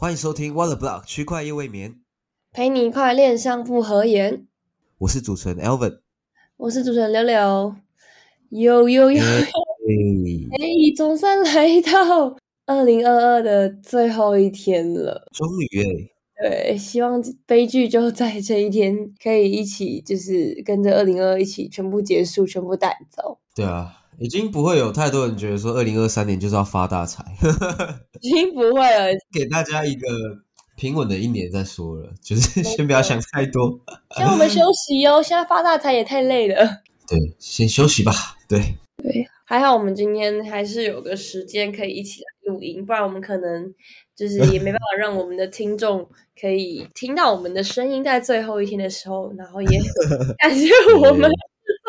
[0.00, 1.96] 欢迎收听 Water Block 区块夜未眠，
[2.52, 4.46] 陪你一块恋上不合言。
[4.98, 5.98] 我是主持人 Elvin。
[6.56, 7.74] 我是主持人柳柳。
[8.50, 9.50] 有有有，哎，
[10.96, 15.26] 总算来到二零二二的最后一天了。
[15.32, 15.66] 终于
[16.44, 23.40] 哎，对，希望悲剧就在这一天可以一起，就是跟着二零二二一起全部结束，全部带走。
[23.52, 27.24] 对啊，已经不会有太多人觉得说二零二三年就是要发大财，
[28.20, 29.16] 已经不会了。
[29.32, 30.06] 给大家一个
[30.76, 33.78] 平稳的一年再说了，就是先不要想太多。
[34.18, 36.66] 让我们休息哦， 现在发大财也太累了。
[37.06, 38.12] 对，先休息吧。
[38.48, 38.58] 对
[39.02, 43.72] 对，还好我们今天还是有个时间可以一起来录音，不然我们可能
[44.16, 46.06] 就是 也没办法让我们的听众
[46.40, 49.80] 可以听到我们的声音，在最后一天的时候，然后也
[50.38, 50.68] 感谢
[51.00, 51.36] 我们制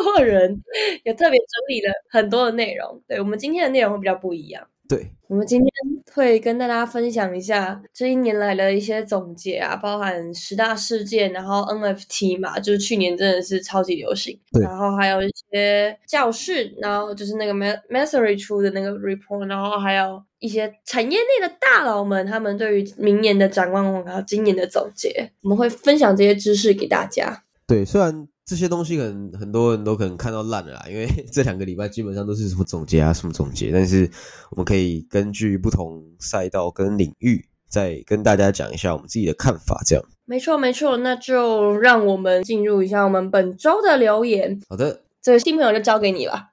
[0.04, 0.62] 作人
[1.04, 3.02] 有特别整理了很多的内容。
[3.08, 4.68] 对我们今天的内容会比较不一样。
[4.88, 5.70] 对，我们今天
[6.16, 27.44] 会跟大家分享一下这一年来的一些总结啊，包含十大事件，然后 NFT 嘛，就是去年真的是超级流行，然后还有一些教训，然后就是那个 m a s e r y 出的那个 report，然后还有一些产业内的大佬们他们对于明年的展望，还有今年的总结，我们会分享这些知识给大家。
[27.68, 28.28] 对，虽然。
[28.50, 33.72] 这些东西可能很多人都可能看到烂了啦，因为 这两个礼拜基本上都是什么总结啊，什么总结。
[33.72, 34.10] 但是
[34.50, 39.80] 我们可以根据不同赛道跟领域，再跟大家讲一下我们自己的看法。
[39.86, 44.60] 这样，没错没错，那就让我们进入一下我们本周的留言。
[44.68, 46.50] 好的，这位新朋友就交给你了。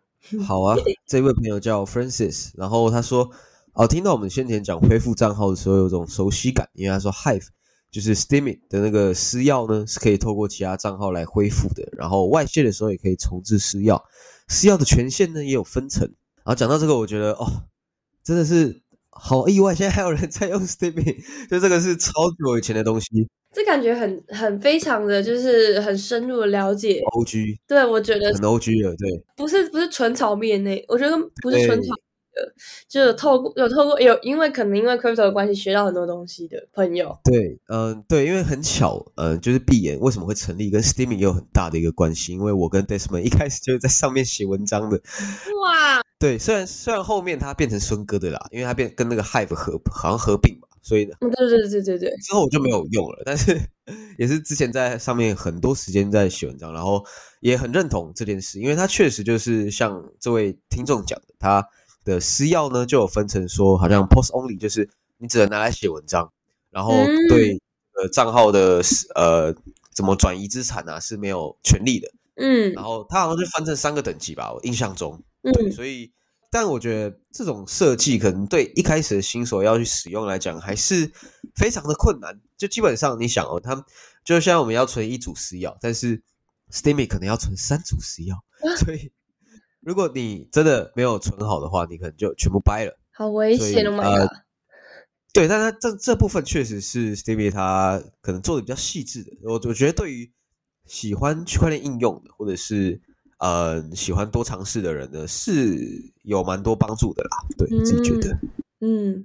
[0.47, 0.77] 好啊，
[1.09, 3.31] 这位朋友叫 Francis，然后他说，
[3.73, 7.47] 哦，听到我们先前讲恢复账号的时候有种熟悉感，因为他说 Hive。
[7.97, 11.83] 就是 Steemit 的那个私钥呢，是可以透过其他账号来恢复的。
[11.97, 13.99] 然后外泄的时候也可以重置私钥，
[14.49, 16.07] 私钥的权限呢也有分层。
[16.45, 17.65] 然后讲到这个，我觉得哦，
[18.23, 21.17] 真的是好意外，现在还有人在用 Steemit，
[21.49, 23.27] 就这个是超久以前的东西。
[23.55, 27.57] 这感觉很很非常的就是很深入的了解 OG。
[27.67, 31.95] 对，我觉得很 OG 了，对，不是不是纯炒面那，我觉得不是纯炒。
[32.89, 37.19] 就是透过有透过有，因为可能因为 crypto 的关系学到很多东西的朋友。
[37.25, 42.33] 对，嗯，对，因为很巧，嗯，就是闭眼为什么会成立，跟 Steeming 也有很大的一个关系。
[42.33, 44.97] 因为我跟 Desmond 一开始就是在上面写文章的。
[44.97, 46.01] 哇！
[46.19, 53.23] 对，虽然虽然后面他变成孙哥的啦，因为他变跟那个 Hive 合好像合并嘛，所以呢，对对对对对，之后我就没有用了。
[53.27, 53.55] 但是
[54.17, 57.05] 也是之前在上面很多时间在写文章，然后
[57.41, 61.67] 也很认同这件事，因为他确实就是像这位听众讲的，他。
[62.07, 66.33] 的私钥呢，就有分成说，好像 post only 就是你只能拿来写文章，
[66.71, 66.93] 然后
[67.29, 67.61] 对
[68.01, 68.81] 呃账号的
[69.17, 69.53] 呃
[69.93, 72.09] 怎么转移资产啊是没有权利的。
[72.37, 75.21] 嗯，然后它好像就分成三个等级吧，我印象中。
[75.43, 76.13] 对，所以
[76.51, 81.11] 但我觉得这种设计可能对一开始的新手要去使用来讲，还是
[81.57, 82.41] 非常的困难。
[82.57, 83.85] 就基本上你想哦，他
[84.25, 86.23] 就像我们要存一组私钥，但是
[86.71, 88.37] Steamy 可能要存三组私钥，
[88.85, 89.11] 所以。
[89.87, 94.03] 如果你真的没有存好的话，你可能就全部掰了，好危险哦！
[94.03, 94.29] 呃，
[95.33, 99.31] 对，但他这这部分确实是 Stevie 他可能做的比较细致的。
[99.45, 100.29] 我我觉得对于
[100.87, 103.01] 喜欢区块链应用的，或者是
[103.39, 105.79] 呃喜欢多尝试的人呢，是
[106.25, 107.37] 有蛮多帮助的啦。
[107.57, 108.33] 对自己觉得。
[108.33, 108.51] 嗯，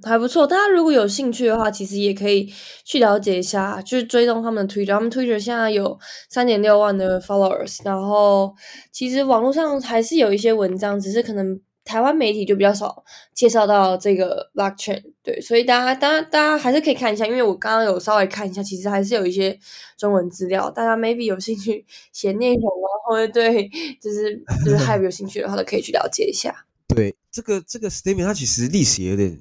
[0.04, 0.48] 还不错。
[0.48, 2.52] 大家如果有兴趣的话，其实也可以
[2.84, 4.94] 去了解一下，就是追踪他们的 Twitter。
[4.94, 6.00] 他们 Twitter 现在有
[6.30, 8.54] 三点六万的 followers，然后
[8.92, 15.02] 其实网络上还是有一些文章，只是可能台湾媒体就比较少介绍到这个 blockchain。
[15.24, 19.58] 对，所以大家，当然大家还是可以看一下，因为我刚刚有稍微看一下，其实还是有一些
[19.98, 20.70] 中文资料。
[20.72, 23.70] 大家 maybe 有兴趣写内容啊，或者对
[24.02, 26.66] 就是就是 have 有兴趣的话，都可以去了解一下。
[26.88, 29.40] 对这个这个 statement 它其实历史有点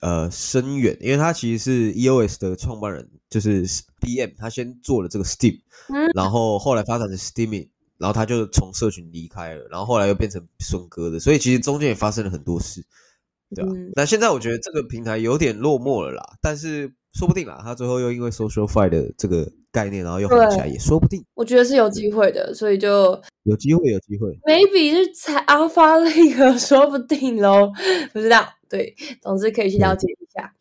[0.00, 3.66] 呃深远，因为他其实是 EOS 的创办人，就是
[4.00, 5.60] BM，他先做了这个 Steam，
[6.14, 7.68] 然后后来发展成 Steaming，
[7.98, 12.84] 然后他就从社群离开了，然后后来又变成孙哥的，所以其实中间也发生了很多事，
[13.54, 13.72] 对吧？
[13.94, 19.52] 那现在我觉得这个平台有点落寞了啦，但是说不定啦，他最后又因为 SocialFi 的这个。
[19.72, 21.24] 概念，然后又红起来也说不定。
[21.34, 24.28] 我觉得是有机会的，所以就有机会，有机会。
[24.44, 27.72] Maybe 是才 Alpha League，说不定喽，
[28.12, 28.46] 不知道。
[28.68, 30.54] 对，总之可以去了解一下。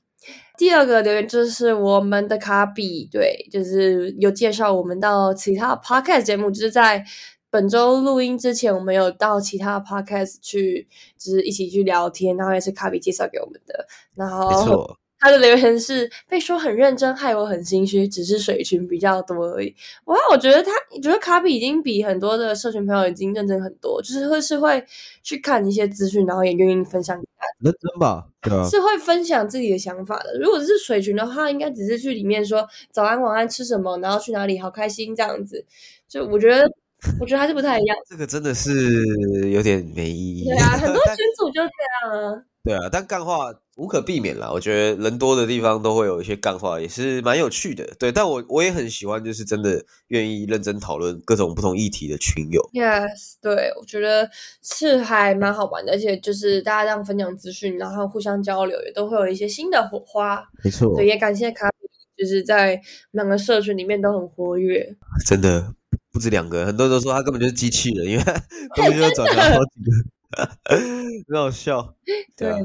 [0.58, 7.04] 第二个留言就是我们的卡比，对，就是有介绍我们到其他 Podcast 节目，就是在
[7.50, 10.88] 本周录音之前，我们有到其他 Podcast 去，
[11.18, 13.88] 就是一起去聊天，然后也是卡比介绍给我们的。
[14.14, 19.74] 然后，他的留言是被说很认真，害我很心虚，只是水群比较多而已。
[20.06, 24.84] 哇，我觉得他，你觉得卡比已经比很多的社群朋友已经认真很多，就是会是会
[25.22, 27.46] 去看一些资讯，然后也愿意分享给他。
[27.60, 28.28] 认真吧？
[28.42, 30.40] 对啊，是会分享自己的想法的。
[30.40, 35.64] 如果是水群的话，应该只是去里面说早安、晚安、吃什么，然后去哪里，好开心这样子。
[36.10, 36.68] 就我觉得，
[37.20, 37.96] 我觉得还是不太一样。
[38.10, 40.46] 这个真的是有点没意义。
[40.46, 42.44] 对啊，很多 群主就这样啊。
[42.64, 44.52] 对啊，但干话无可避免啦。
[44.52, 47.84] 我觉得人多的地方都会有一些干话，也是蛮有趣的。
[47.98, 52.62] 对，但我我也很喜欢，就是真的愿意认真讨论各种不同议题的群友。
[52.74, 54.30] Yes，对，我觉得
[54.62, 60.44] 是还蛮好玩的，而且就是大家这样分享资讯，然后互相交流，也都会有一些新的火花。
[60.64, 61.88] 没错，对，也感谢卡比，
[62.24, 62.80] 就是在
[63.12, 64.96] 两个社群里面都很活跃。
[65.26, 65.74] 真的
[66.12, 68.24] 不止两个，很多人都说他根本就是机器人，因为
[68.76, 69.92] 他根本就是转了好几个，
[71.34, 71.96] 很好笑。
[72.38, 72.64] 对啊对啊，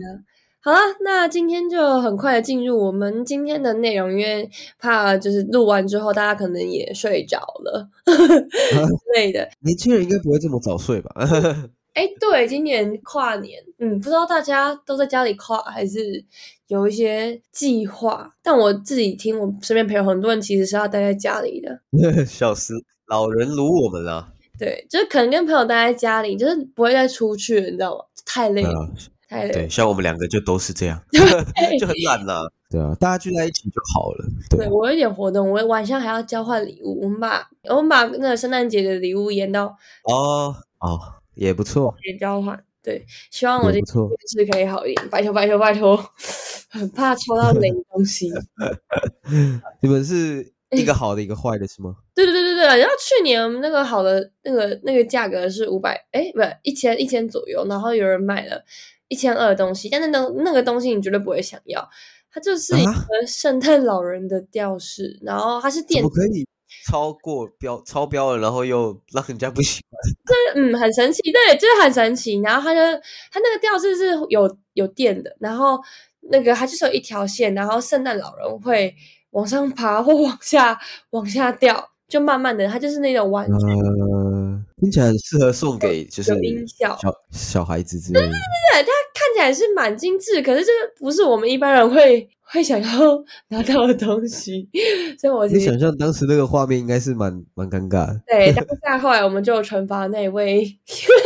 [0.67, 9.49] 好了，那今天就很快的进入我们今天的内容，因为怕就是录完之后大家可能也睡着了 之类的。
[9.61, 11.15] 年轻人应该不会这么早睡吧？
[11.95, 16.25] 哎，对，今年跨年，嗯，不知道大家都在家里跨，还是
[16.67, 18.29] 有一些计划？
[18.43, 21.81] 但我自己听我身边朋友，很多人其实是要待在家里的。
[22.27, 22.75] 笑死，
[23.07, 24.29] 老人如我们啊！
[24.59, 28.05] 对，就是可能跟朋友待在家里，就是不会再出去了，你知道吗？
[28.25, 28.91] 太累了，
[29.28, 29.69] 太累了。
[29.69, 31.00] 像我们两个就都是这样
[31.78, 32.52] 就很懒了。
[32.69, 34.25] 对啊，大家聚在一起就好了。
[34.50, 37.00] 对我有点活动，我晚上还要交换礼物。
[37.02, 39.67] 我们把我们把那个圣诞节的礼物延到
[40.05, 41.00] 哦哦，
[41.34, 42.61] 也不错，也交换。
[42.82, 44.11] 对，希望我这也不错。
[44.28, 45.96] 是可以好一点，拜托拜托拜托，
[46.70, 48.31] 很怕抽到雷的东西。
[49.81, 51.96] 你们是一个好的，一个坏的，是吗？
[52.14, 58.62] 对对对对对，然后去年我们那个好的那个那个价格是五百，哎，不是一千一千左右，然后有人买了
[59.08, 61.88] 一千二的东西，但是那那个东西你绝对不会想要，
[62.32, 66.47] 它就是一啊个圣诞老人的吊饰，然后它是电我可以
[66.87, 69.97] 超过标超标了，然后又让人家不喜欢？
[70.55, 72.41] 嗯，很神奇，对，就是很神奇。
[72.41, 72.81] 然后它就
[73.31, 75.79] 它那个吊饰是有有电的，然后
[76.31, 78.94] 那个它就是有一条线，然后圣诞老人会
[79.31, 80.79] 往上爬或往下
[81.11, 83.52] 往下掉，就慢慢的，它就是那种玩具。
[83.52, 86.32] 呃，听起来很适合送给就是
[86.67, 86.99] 小
[87.31, 88.26] 小孩子之类的。
[88.26, 88.35] 对，
[88.73, 88.93] 它看
[89.37, 94.69] 起来是蛮精致，可是这个不是我们一般人会会想要拿到的东西，
[95.21, 98.21] 所以我你想象当时那个画面应该是蛮蛮尴尬的。
[98.27, 100.65] 对，当 下后来我们就惩罚那位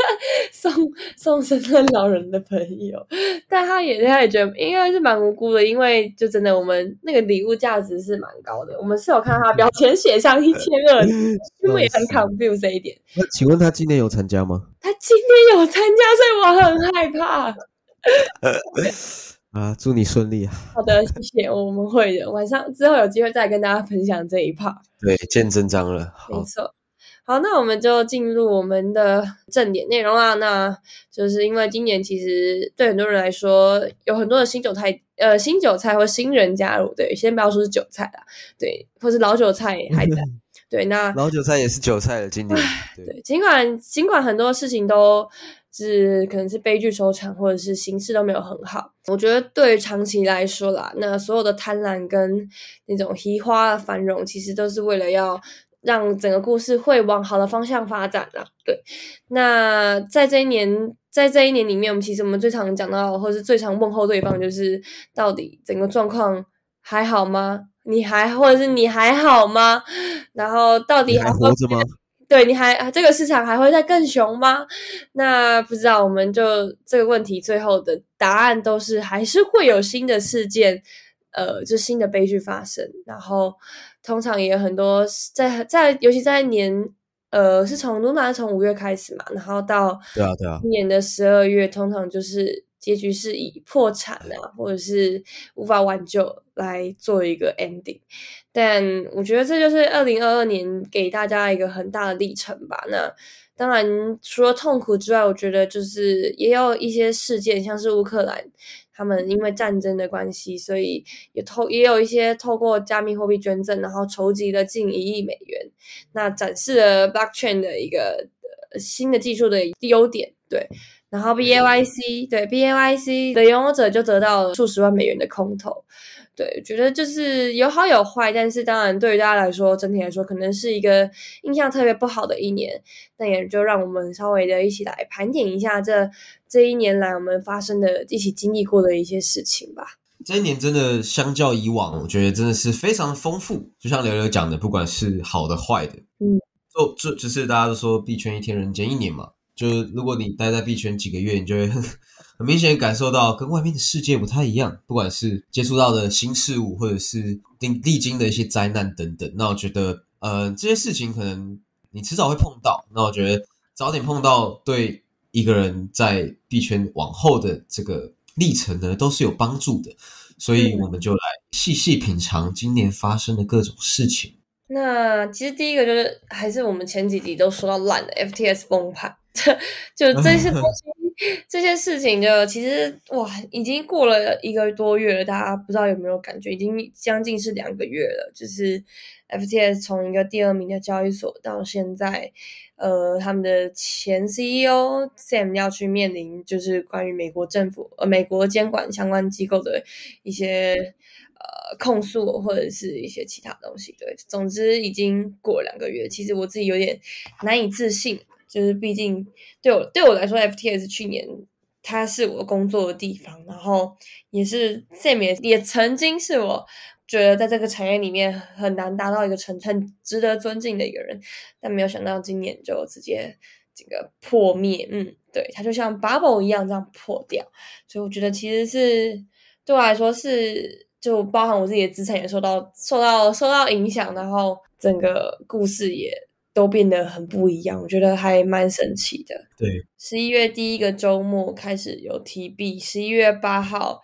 [0.52, 0.72] 送
[1.16, 3.06] 送圣诞老人的朋友，
[3.48, 11.04] 但他也他也觉得应该是蛮无辜的，因为就真的我们那个礼物价值是蛮高的，我们是有看到他标签写上一千二，
[11.64, 12.96] 因为也很 confuse 这一点。
[13.14, 14.62] 那请问他今年有参加吗？
[14.80, 17.54] 他今天有参加，所以我很害怕。
[19.52, 20.52] 啊，祝你顺利啊！
[20.74, 22.30] 好的，谢谢，我们会的。
[22.30, 24.76] 晚上之后有机会再跟大家分享这一 part。
[25.00, 26.12] 对，见真章了。
[26.16, 26.72] 好，没错。
[27.24, 30.34] 好，那我们就进入我们的正点内容啦。
[30.34, 30.78] 那
[31.10, 36.94] 就是因为今年其实对很多人来说，有很多的新韭菜，呃，新韭菜或新人加入。
[36.94, 38.22] 对，先不要说是韭菜啦，
[38.56, 40.16] 对，或是老韭菜还在。
[40.70, 42.56] 对，那老韭菜也是韭菜了，今年。
[42.94, 45.28] 对，对，尽管尽管很多事情都
[45.72, 52.48] 是可能是悲剧收场，或者是形势都没有很好，我觉得对于长期来说啦，那所有的贪婪跟
[52.86, 55.40] 那种移花的繁荣，其实都是为了要
[55.80, 58.44] 让整个故事会往好的方向发展啦。
[58.64, 58.82] 对，
[59.28, 60.94] 那在这一年。
[61.10, 64.80] 在这一年里面，我们其实我们最常讲到，或是最常问候对方，就是
[65.12, 66.46] 到底整个状况
[66.80, 67.62] 还好吗？
[67.82, 69.82] 你还或者是你还好吗？
[70.32, 71.82] 然后到底还还活着吗？
[72.30, 74.64] 对，你还这个市场还会再更熊吗？
[75.14, 80.80] 那不知道，我们就这个问题最后的答案都是还是会有新的事件，
[81.32, 82.88] 呃，就新的悲剧发生。
[83.04, 83.52] 然后
[84.00, 86.88] 通常也有很多在在，尤其在年
[87.30, 90.60] 呃是从露娜从五月开始嘛，然后到对啊，对啊。
[90.62, 95.20] 今年的十二月，通常就是结局是以破产啊，或者是
[95.56, 97.98] 无法挽救来做一个 ending。
[98.52, 102.84] 但我觉得这就是二零二二年给大家一个很大的历程吧。
[102.88, 103.12] 那
[103.56, 103.86] 当然，
[104.22, 108.42] 除了痛苦之外，我觉得就是也有一些事件，像是乌克兰，
[108.92, 115.70] 他们因为战争的关系，所以也透也有一些透过加密货币捐赠，然后筹集了近一亿美元，
[116.12, 118.26] 那展示了 blockchain 的一个、
[118.72, 120.66] 呃、新的技术的优点，对。
[121.10, 125.84] 然后 B A Y C 对 B A Y C 的拥有者就得到了数十万美元的空投，
[126.36, 131.10] 对，觉得就是有好有坏，但是当然对于大家来说，整体来说可能是一个
[131.42, 132.80] 印象特别不好的一年，
[133.18, 136.08] 那也就让我们稍微的一起来盘点一下这
[136.48, 139.84] 这一年来我们发生的、一起经历过的一些事情吧。
[140.24, 143.70] 这一年真的相较以往，我觉得真的是非常丰富。
[143.80, 146.38] 就像刘刘讲的，不管是好的坏的，嗯，
[146.72, 149.30] 就就就是大家都说币圈一天人间一年嘛。
[149.60, 151.82] 就是如果你待在币圈几个月，你就会很
[152.38, 154.74] 很明显感受到跟外面的世界不太一样。
[154.86, 162.86] 不管是接触到的新事物，或者是历历经的一些灾难等等，那我觉得，呃，这些事情可能你迟早会碰到。
[162.94, 169.94] 那我觉得早点碰到，对一个人在币圈往后的这个历程呢，都是有帮助的。
[170.38, 174.32] 所以我们就来细细品尝今年发生的各种事情。
[174.68, 179.14] 那其实第一个就是还是我们前几集都说到烂的 FTS 崩盘。
[179.96, 180.84] 就这些东 西，
[181.48, 188.32] 这些事情，就其实哇，已经过了一个多月了，大家不知道有没有感觉，已经将近是两个月了。
[188.34, 188.82] 就是
[189.28, 192.32] FTS 从一个第二名的交易所到现在，
[192.76, 199.84] 呃，他们的前 CEO Sam 要去面临就是关于美国政府呃美国监管相关机构的
[200.24, 200.94] 一些
[201.34, 203.94] 呃控诉或者是一些其他东西。
[203.96, 206.98] 对，总之已经过了两个月，其实我自己有点
[207.44, 208.18] 难以置信。
[208.50, 209.24] 就是毕竟
[209.62, 211.24] 对我对我来说，FTS 去年
[211.84, 213.96] 它是我工作的地方，然后
[214.30, 216.66] 也是 Sam 也也曾经是我
[217.06, 221.20] 觉得在这个产业里面很难达到一个成很值得尊敬的一个人，
[221.60, 223.38] 但没有想到今年就直接
[223.72, 227.46] 这个破灭，嗯，对，它就像 bubble 一样这样破掉，
[227.86, 229.24] 所以我觉得其实是
[229.64, 236.10] 对我来说是就包含我自己的资产也受到受到受到影响，然后整个故事也。
[236.52, 239.46] 都变得很不一样，我觉得还蛮神奇的。
[239.56, 244.00] 对，十一月第一个周末开始有提币，十一月八号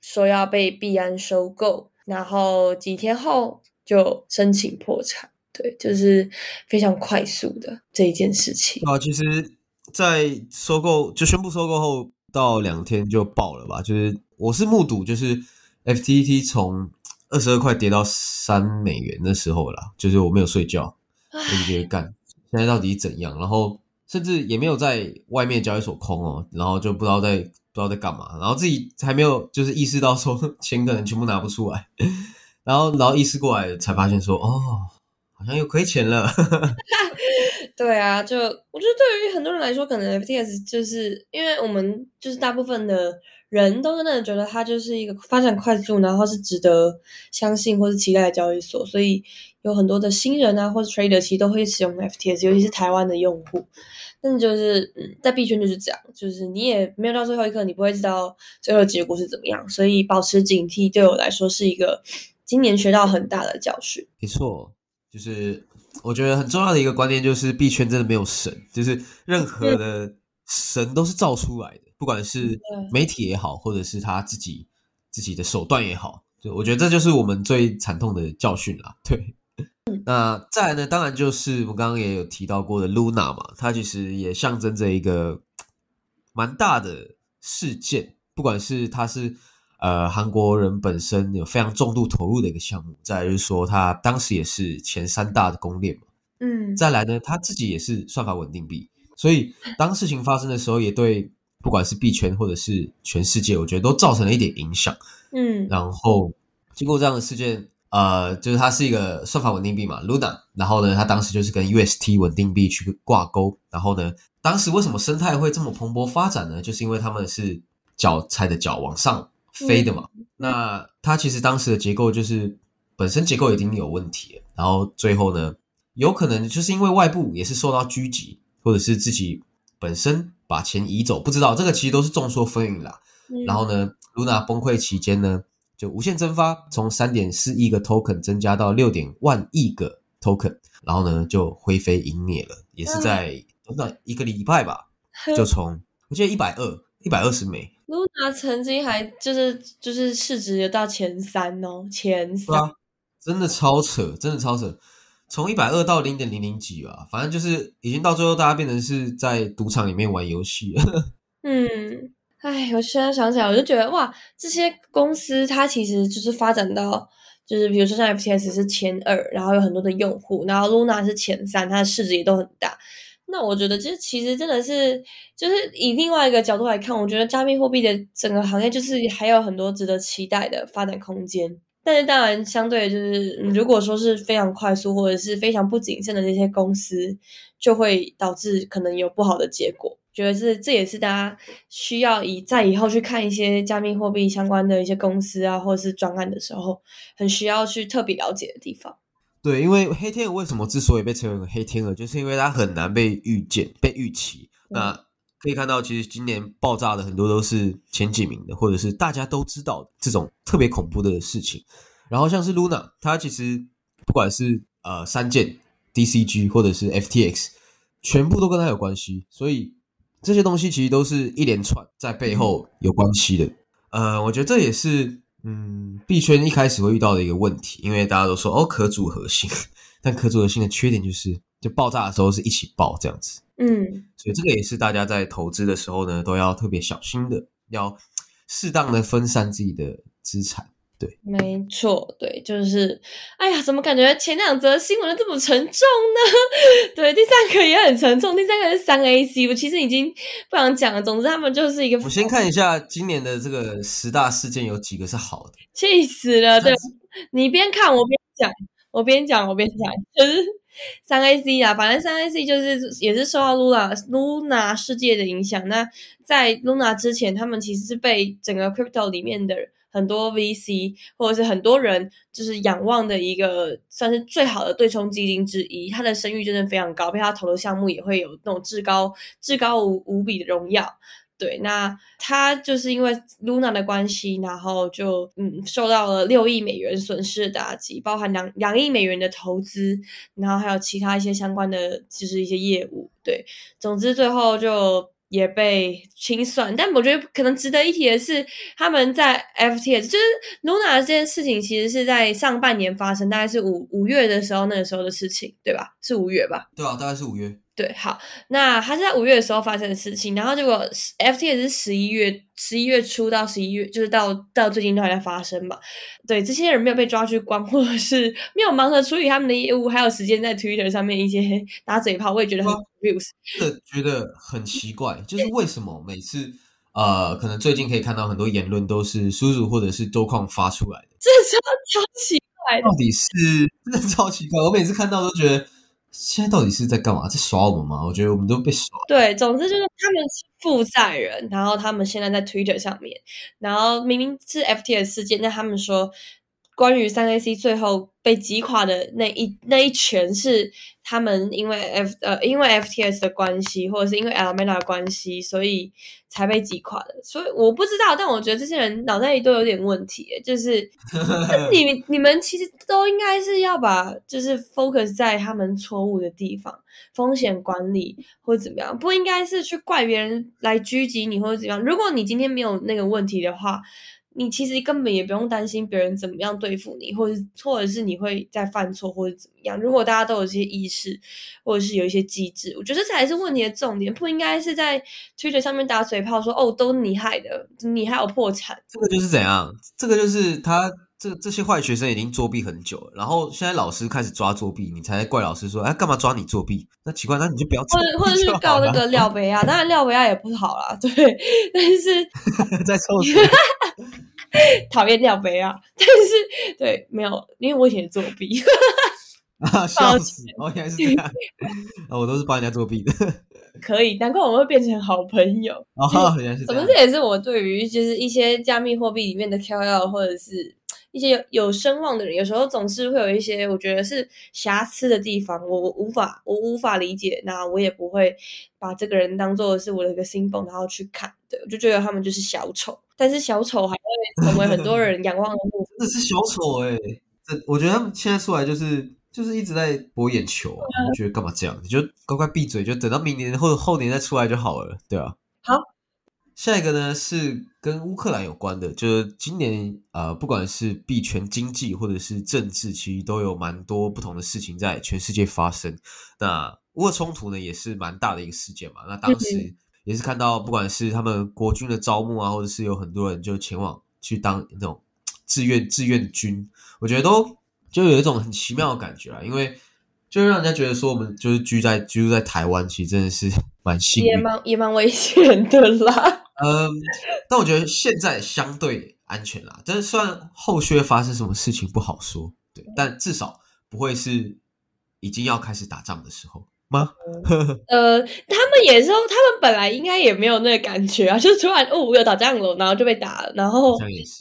[0.00, 5.30] 说要被币安收购，然后几天后就申请破产。
[5.52, 6.28] 对，就是
[6.66, 8.82] 非常快速的这一件事情。
[8.86, 9.52] 啊，其实，
[9.92, 13.80] 在收购就宣布收购后到两天就爆了吧？
[13.80, 15.40] 就是我是目睹，就是
[15.84, 16.90] FTT 从
[17.28, 20.96] 二十二块跌到三美元的时候啦，就是我没有睡觉。
[21.42, 22.14] 就觉得干，
[22.50, 23.38] 现在到底怎样？
[23.38, 31.88] 然后甚至也没有在外面交易所空哦，然后就不知道在不知道在干嘛，然后自己还没有就是意识到说钱可能全部拿不出来，
[32.62, 34.86] 然后然后意识过来才发现说哦，
[35.32, 36.30] 好像又亏钱了。
[37.76, 43.12] 对啊，就我觉得对于很多人来说，可能 FTS 就是因为我们就是大部分的
[43.62, 49.22] 人都真的觉得它就是一个发展快速，然后是值得相信或是期待的交易所，所以。
[49.64, 53.66] 有很多的新人啊，或者 trader 其实都会使用 FTS，尤其是台湾的用户。
[54.20, 59.66] 但是就是，嗯，在币圈就是这样，就是你也没有到最后一刻，你不会知道最后结果是怎么样。
[59.70, 62.02] 所以保持警惕，对我来说是一个
[62.44, 64.06] 今年学到很大的教训。
[64.20, 64.70] 没错，
[65.10, 65.66] 就是
[66.02, 70.12] 我觉得很重要的一个观念就是，币圈真的没有神，就是任何的
[70.46, 72.60] 神都是造出来的，不管是
[72.92, 74.66] 媒体也好，或者是他自己
[75.10, 78.96] 自己的手段也好，就我觉得这就是我们最惨痛的教训啦。
[79.02, 79.36] 对。
[80.06, 80.86] 那再来呢？
[80.86, 85.42] 当然就是我刚刚也有提到过的 Luna 嘛，它其实也象征着一个
[86.32, 88.16] 蛮大的事件。
[88.34, 89.36] 不管是它是
[89.78, 96.02] 呃韩国人本身有非常重度投入的一个项目，再就是说它当时也是前三大的公链嘛。
[96.40, 101.30] 嗯，再来呢，它自己也是算法稳定币，所以当事情发生的时候，也对
[101.64, 104.96] 不管是币圈或者是全世界，我觉得都造成了一点影响。
[105.32, 106.32] 嗯，然后
[106.74, 107.68] 经过这样的事件。
[107.90, 110.40] 呃，就是它是一个算法稳定币嘛，Luna。
[110.54, 113.56] 然后呢，它当时就是跟 UST 稳定币去挂钩。
[113.70, 116.60] 然后呢，当时为什么生态会这么蓬勃发展呢？
[116.60, 117.62] 就是因为他们是
[117.96, 120.08] 脚踩的脚往上飞的嘛。
[120.38, 122.58] 那它其实当时的结构就是
[122.96, 124.42] 本身结构已经有问题了。
[124.56, 125.54] 然后最后呢，
[125.94, 129.40] 有可能就是因为外部也是受到狙击，或者是自己
[129.84, 133.00] 本身把钱移走，不知道这个其实都是众说纷纭啦。
[133.46, 135.44] 然后呢，Luna 崩溃期间呢。
[135.76, 144.86] 就无限蒸发，从三点四亿个 token 增加到六点万亿个 token，然后呢就灰飞烟灭了，也是在短短一个礼拜吧，
[145.36, 147.72] 就从我记得一百二一百二十枚。
[147.88, 152.56] Luna 曾经还就是就是市值有到前三哦，前三，
[153.20, 154.78] 真的超扯，真的超扯，
[155.34, 160.82] 从一百二到零点零零几吧，反正就是已经到最后大家变成是在赌场里面玩游戏了。
[161.42, 162.12] 嗯。
[162.38, 167.08] 哎，我现在想起来，我就觉得哇，这些公司它其实就是发展到，
[167.44, 172.78] 就是比如说像 FTS 是前二，然后有很多的用户，然后 Luna 是前三，它的市值也都很大。
[173.26, 175.02] 那我觉得，这其实真的是，
[175.36, 181.58] 就是以另外一个角度来看，我觉得加密货币的整个行业就是还有很多值得期待的发展空间。
[181.84, 187.16] 但是当然，相对就是如果说是非常快速或者是非常不谨慎的这些公司，
[187.60, 189.98] 就会导致可能有不好的结果。
[190.12, 191.36] 觉得这这也是大家
[191.68, 196.80] 需要以在以后去看一些加密货币相关的一些公司啊，或者是专案的时候，
[197.16, 198.96] 很需要去特别了解的地方。
[199.42, 204.48] 对，因为黑天鹅为什么之所以被称为黑天鹅，就是因为它很难被预见、被预期。
[204.70, 205.04] 那
[205.44, 211.62] 可以看到，其实今年爆炸的很多都是前几名的，或者是大家都知道这种特别恐怖的事情。
[212.08, 213.62] 然后像是 Luna，它其实
[214.06, 215.58] 不管是呃三件
[215.92, 217.48] DCG 或者是 FTX，
[218.00, 219.26] 全部都跟它有关系。
[219.28, 219.74] 所以
[220.22, 223.52] 这些东西其实都是一连串在背后有关系的。
[223.90, 229.50] 呃，我觉得这也是嗯币圈一开始会遇到的一个问题，因为大家都说哦可组合性，
[230.00, 233.42] 但可组合性的缺点就是就爆炸的时候是一起爆这样子。
[233.56, 237.96] 嗯，所以这个也是大家在投资的时候呢，都要特别小心的，要
[238.48, 240.70] 适当的分散自己的资产。
[240.96, 243.00] 对，没错，对，就是，
[243.36, 246.94] 哎呀，怎么感觉前两则新闻这么沉重呢？
[246.94, 250.12] 对，第三个也很沉重，第三个是三 AC，我其实已经
[250.48, 251.02] 不想讲了。
[251.02, 252.02] 总之，他们就是一个。
[252.04, 255.52] 我先看一下今年的这个十大事件有几个是好的。
[255.74, 256.60] 气死了！
[256.60, 256.72] 对，
[257.32, 258.50] 你边看我边讲，
[258.92, 259.78] 我边讲我边讲，
[260.16, 260.44] 就是。
[261.04, 265.66] 三 A C 啊，反正三 A C 就是也是受到 Luna Luna 世界的影响。
[265.68, 265.88] 那
[266.24, 269.56] 在 Luna 之前，他们其实是被整个 Crypto 里面的
[269.90, 275.88] 很多 VC 或者是很多人就是仰望的一个算是最好的对冲基金之一。
[275.90, 280.98] 它的声誉真的非常高，被他投的项目也会有那种至高至高无无比的荣耀。
[281.44, 283.12] 对，那他就是因为
[283.44, 289.98] Luna 的关系，然后就嗯受到了六亿美元损失的打击，包含两两亿美元的投资，
[290.34, 293.10] 然后还有其他一些相关的，就是一些业务。
[293.22, 293.44] 对，
[293.78, 296.74] 总之最后就也被清算。
[296.74, 298.46] 但我觉得可能值得一提的是，
[298.78, 300.24] 他们在 FTS，就是
[300.62, 305.94] Luna 这件事情，其实是在上半年发生，大概是五五月的时候，那个时候的事情，对吧？
[306.00, 306.70] 是五月吧？
[306.74, 307.54] 对啊，大概是五月。
[307.76, 308.16] 对，好，
[308.50, 310.88] 那他是在五月的时候发生的事情，然后结果
[311.18, 315.76] F T 也是十一月，十一月初到十一月，就是到到最近都还在发生嘛。
[316.24, 321.40] 对，这些人没有被抓去关，或者是没有忙着处理他们的业务，还有时间在 Twitter 上面一些
[321.84, 323.30] 打嘴炮，我也觉得很 abuse。
[323.84, 326.52] 觉得很奇怪，就是为什么每次
[326.92, 331.58] 呃，可能最近可以看到很多言论都是叔叔或者是周矿发出来的，这超
[332.00, 333.28] 超奇怪，到底是
[333.84, 335.66] 真的超奇怪，我每次看到都觉得。
[336.16, 337.28] 现在到底是在干嘛？
[337.28, 338.06] 在耍我们吗？
[338.06, 338.96] 我觉得我们都被耍。
[339.08, 343.20] 对，总之就是他们是负债人，然后他们现在在 Twitter 上面，
[343.58, 346.08] 然后明明是 FTS 事件，但他们说
[346.76, 350.70] 关于三 AC 最后被击垮的那一那一拳是
[351.02, 355.92] 他们因为 F 呃因为 FTS 的关系，或者是因为 Alameda 的关系，所以。
[356.34, 360.80] 才被击垮的，所以我不知道，但我觉得这些人脑袋里都有点问题，就是
[361.70, 366.76] 你你们其实都应该是要把就是 focus 在他们错误的地方，
[367.14, 371.80] 风险管理或者怎么样，不应该是去怪别人来狙击你或者怎么样。
[371.80, 373.80] 如果你今天没有那个问题的话。
[374.36, 379.80] 你其实根本也不用担心别人怎么样对付你，或者或者是你会再犯错或者怎么样。
[379.80, 381.18] 如果大家都有这些意识，
[381.64, 385.00] 或者是有一些机制，我觉得这才是问题的重点，不应该是在
[385.38, 388.76] Twitter 上面打嘴炮说哦，都你害的，你还有破产。
[388.88, 389.72] 这个就是怎样？
[389.96, 396.88] 这个就是他这这些坏学生已经作弊很久了，然后现在老师开始抓作弊，你才怪老师说哎干嘛抓你作弊？
[397.04, 401.10] 那奇怪，那你就不要或者或者是告那个廖维亚，当然廖维亚也不好啦，对，
[401.72, 402.24] 但是
[402.84, 403.32] 在臭死。
[404.90, 405.74] 讨厌尿杯啊！
[405.96, 408.62] 但是对没有，因为我以前作弊，
[409.60, 410.44] 啊笑死！
[410.58, 411.26] 我原来是这样，
[412.08, 413.12] 啊我都是帮人家作弊的。
[413.82, 415.74] 可以，难怪我们会变成好朋友。
[415.94, 416.84] 哦原来是怎么？
[416.86, 420.76] 这也是我对于就是一些加密货币里面的 KOL 或者是
[421.10, 428.36] 一些有有声望的人，有时候总是会有一些我觉得是瑕疵的地方，我无法我无法理解，那我也不会
[428.78, 431.32] 把这个人当做是我的一个新泵，然后去看。
[431.50, 432.96] 对，我就觉得他们就是小丑。
[433.16, 436.98] 但是小丑还会成为很多人仰望的目 真的是小丑哎！
[437.46, 440.84] 这我觉得他们现在出来就是就是一直在博眼球啊！
[441.08, 441.78] 我觉得干嘛这样？
[441.82, 445.34] 你就乖乖闭嘴，就等到明年或者后年再出来就好了，对啊。
[445.62, 445.74] 好，
[446.54, 455.96] 下一个呢是跟乌克兰有关的，就是今年呃，不管是币圈经济或者是政治，其实都有蛮多不同的事情在全世界发生。
[456.40, 459.02] 那乌俄冲突呢，也是蛮大的一个事件嘛。
[459.06, 459.74] 那当时。
[460.04, 465.02] 也是看到，不管是他们国军的招募啊，或者是有很多人就前往去当那种
[465.46, 467.56] 志愿志愿军，我觉得都
[467.90, 469.78] 就有一种很奇妙的感觉啊，因为
[470.30, 473.50] 就让人家觉得说我们就是居在居住在台湾，其实真的是
[473.82, 476.42] 蛮幸运，也蛮也蛮危险的啦。
[476.64, 476.90] 嗯，
[477.48, 479.80] 但我觉得现在相对安全啦。
[479.84, 484.58] 但是虽然后续会发生什么事情不好说，对，但至少不会是
[485.20, 487.10] 已经要开始打仗的时候吗？
[487.88, 493.98] 呃，他们也是，他们本来应该也没有那个感觉啊， 就突然哦，有打仗了，然后就被打了，然后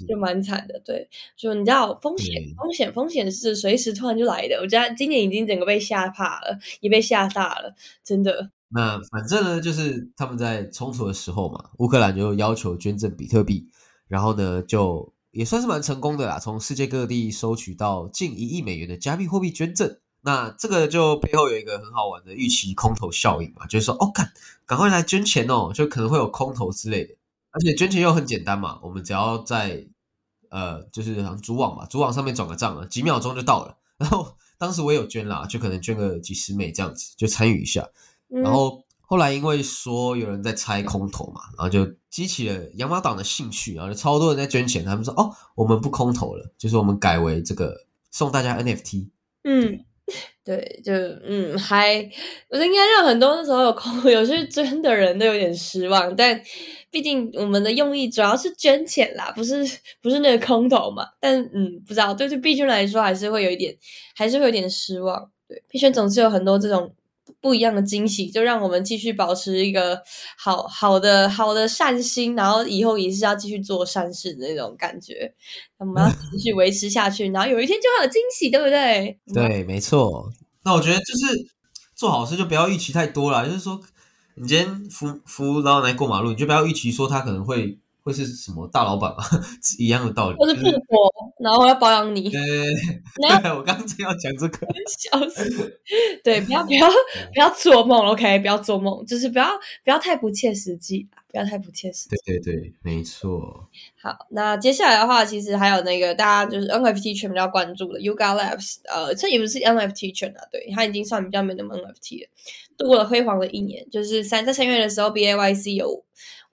[0.08, 0.80] 就蛮惨的。
[0.86, 4.58] 对，就你知道风险对，风险，风险是随时突然就来的。
[4.62, 8.52] 我觉得今年已经整个被吓怕了，也被吓大了，真的。
[8.70, 13.68] 那反正呢，就是他们在冲突的时候嘛，乌克兰就要求捐赠比特币，
[14.08, 19.98] 然后呢，就也算是蛮成功的啦，从世界各地收取到近一亿美元的加密货币捐赠。
[20.26, 24.32] 那这个就背后有一个很好玩的预期空头效应嘛，就是说，哦，赶，
[24.66, 27.14] 赶快来捐钱哦，就可能会有空头之类的。
[27.52, 29.86] 而且捐钱又很简单嘛，我们只要在
[30.50, 33.78] 呃，就是好像主网嘛，主网上面转个账啊，几秒钟就到了。
[33.98, 37.88] 然后当时我也有捐啦，就可能捐个几十美这样子，就参与一下。
[38.30, 44.84] 然嗯后后来因为说有人在猜空头嘛，然后就激起了养马党的兴趣，然后就超多人在捐钱。
[44.86, 49.10] 他们说：“哦，我们不空投了，就是我们改为这个送大家 NFT。
[49.44, 49.86] 嗯，
[50.46, 50.92] 对，就
[51.26, 51.96] 嗯，还
[52.50, 56.42] 我觉得应该让很多那时候有空 有去捐的人都有点失望，但
[56.92, 59.66] 毕竟我们的用意主要是捐钱啦，不是
[60.02, 61.08] 不是那个空投嘛。
[61.20, 63.76] 但嗯，不知道对对币圈来说还是会有一点，
[64.16, 65.32] 还是会有点失望。
[65.48, 66.94] 对，币圈总是有很多这种。
[67.42, 70.02] 不一样的惊喜，就让我们继续保持一个
[70.38, 75.34] 好好的好的善心，然后以后也是要继续做善事的那种感觉。
[75.78, 79.20] 我们要继续维持下去，然后有一天就会有惊喜，对不对？
[79.34, 80.30] 对，没错。
[80.64, 81.48] 那我觉得就是
[81.96, 83.80] 做好事就不要预期太多了，就是说
[84.36, 89.24] 你今天扶扶老奶奶过马路，你就不要预期说他可能会会是什么大老板嘛，
[89.80, 90.38] 一样的道理。
[90.38, 92.40] 或是富婆，然后要保养你，对
[93.28, 94.68] 然后对，我刚刚正要讲这个。
[94.88, 95.80] 笑死。
[96.24, 96.88] 对，不要不要
[97.34, 99.48] 不要做梦，OK，不要做梦，就是不要
[99.84, 102.16] 不要太不切实际啦，不要太不切实际。
[102.26, 103.70] 对对对，没错。
[104.02, 112.30] 好，那接下来的话，其实还有那个大家就是 NFT 圈比较关注的 Yuga Labs，呃，这也不是 NFT 圈啊，对，它已经算比较没那么 NFT 了，
[112.78, 113.90] 度过了辉煌的一年。
[113.90, 116.04] 就是三在三月的时候，BAYC 有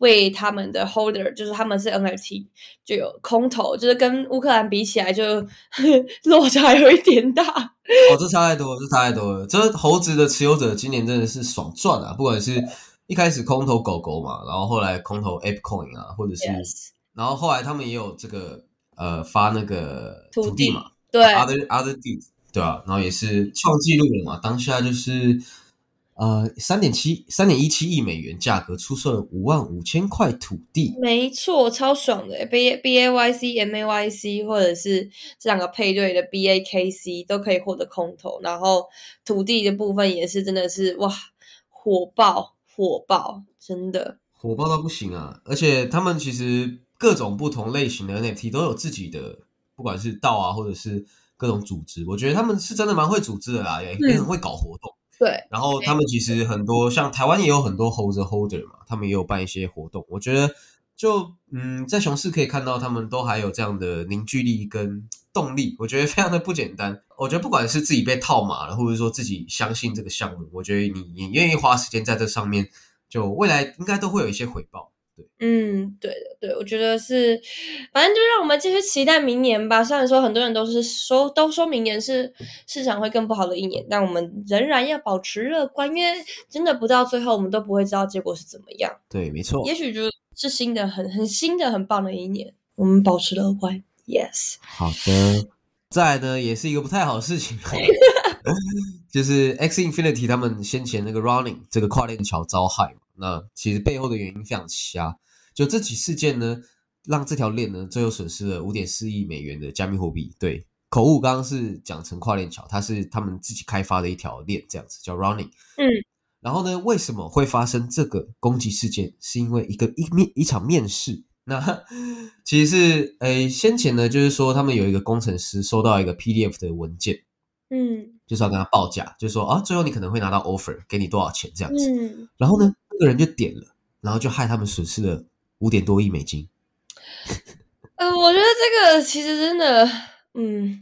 [0.00, 2.46] 为他们的 holder，就是他们是 NFT，
[2.84, 5.24] 就有空投，就是跟乌克兰比起来就
[6.24, 7.44] 落差有一点大。
[7.44, 9.46] 哦，这差太多了，这差太多了。
[9.46, 12.12] 这猴子的持有者今年真的是爽赚啊！
[12.14, 12.62] 不管是
[13.06, 18.64] 一开始空投狗狗嘛，然后后来空投 ApeCoin 啊，或者是 Yes，然后后来他们也有这个
[18.96, 25.42] 呃发那个土地土地嘛对，，other other deeds，对啊、然后也是创纪录了嘛，当下就是
[26.20, 38.84] 呃三点七三点一七亿美元价格出售了五万五千块土地，没错，超爽的 B B A Y C M A Y C，或者是这两个配对的 B A K C 都可以获得空投，然后
[39.24, 41.10] 土地的部分也是真的是哇
[41.70, 45.40] 火爆火爆，真的火爆到不行啊！
[45.46, 49.38] 而且他们其实各种不同类型的 NFT 都有自己的，
[49.74, 51.06] 不管是道啊，或者是
[51.38, 54.94] 各种组织，我觉得他们是真的蛮会组织的啦，也也很会搞活动。
[55.20, 60.02] 对，然后他们其实很多，像台湾也有很多 holder holder 嘛，他们也有办一些活动。
[60.08, 60.50] 我觉得
[60.96, 67.02] 就嗯，在熊市可以看到他们都还有这样的凝聚力跟动力，我觉得非常的不简单。
[67.18, 72.70] 我觉得不管是自己被套马了，或者说自己相信这个项目，我觉得你你愿意花时间在这上面，
[73.06, 74.90] 就未来应该都会有一些回报。
[75.38, 77.40] 嗯，对的，对，我觉得是，
[77.92, 79.82] 反正就让我们继续期待明年吧。
[79.82, 82.32] 虽然说很多人都是说都说明年是
[82.66, 86.12] 市场会更不好的一年，但我们仍然要保持乐观，因为
[86.48, 88.92] 真的不到最后，我们都不会知道结果是怎么样。
[89.08, 89.66] 对，没错。
[89.66, 93.82] 也许就是新的很很新的很棒的一年，我们保持乐观。
[94.06, 95.48] Yes，好的，
[95.90, 97.56] 再来呢，也是一个不太好的事情，
[99.12, 105.14] 就是 X Infinity 他们先前那个 Running 这个跨链桥遭害嘛，那其实背后的原因非常瞎，
[105.54, 106.58] 就这起事件呢，
[107.04, 110.34] 让这条链呢最后损失了五点四亿美元的加密货币。
[110.38, 115.50] 对，口误刚刚是讲成跨链桥，它是他们自己开发的一条链，这样子叫 Running。
[115.76, 115.86] 嗯，
[116.40, 119.14] 然后呢，为什么会发生这个攻击事件？
[119.20, 121.24] 是因为一个一面一场面试。
[121.44, 121.82] 那
[122.44, 127.24] 其实是诶，先前呢，就是说他们有一个工程师收到一个 PDF 的文件，
[127.70, 131.90] 嗯就是要跟他报价，就是说啊，最后你可能会拿到 offer，给你多少钱这样子。
[131.90, 135.24] 嗯，然后呢，那个人就点了，然后就害他们损失了
[135.58, 136.48] 五点多亿美金。
[137.96, 139.90] 呃，我觉得这个其实真的，
[140.34, 140.78] 嗯，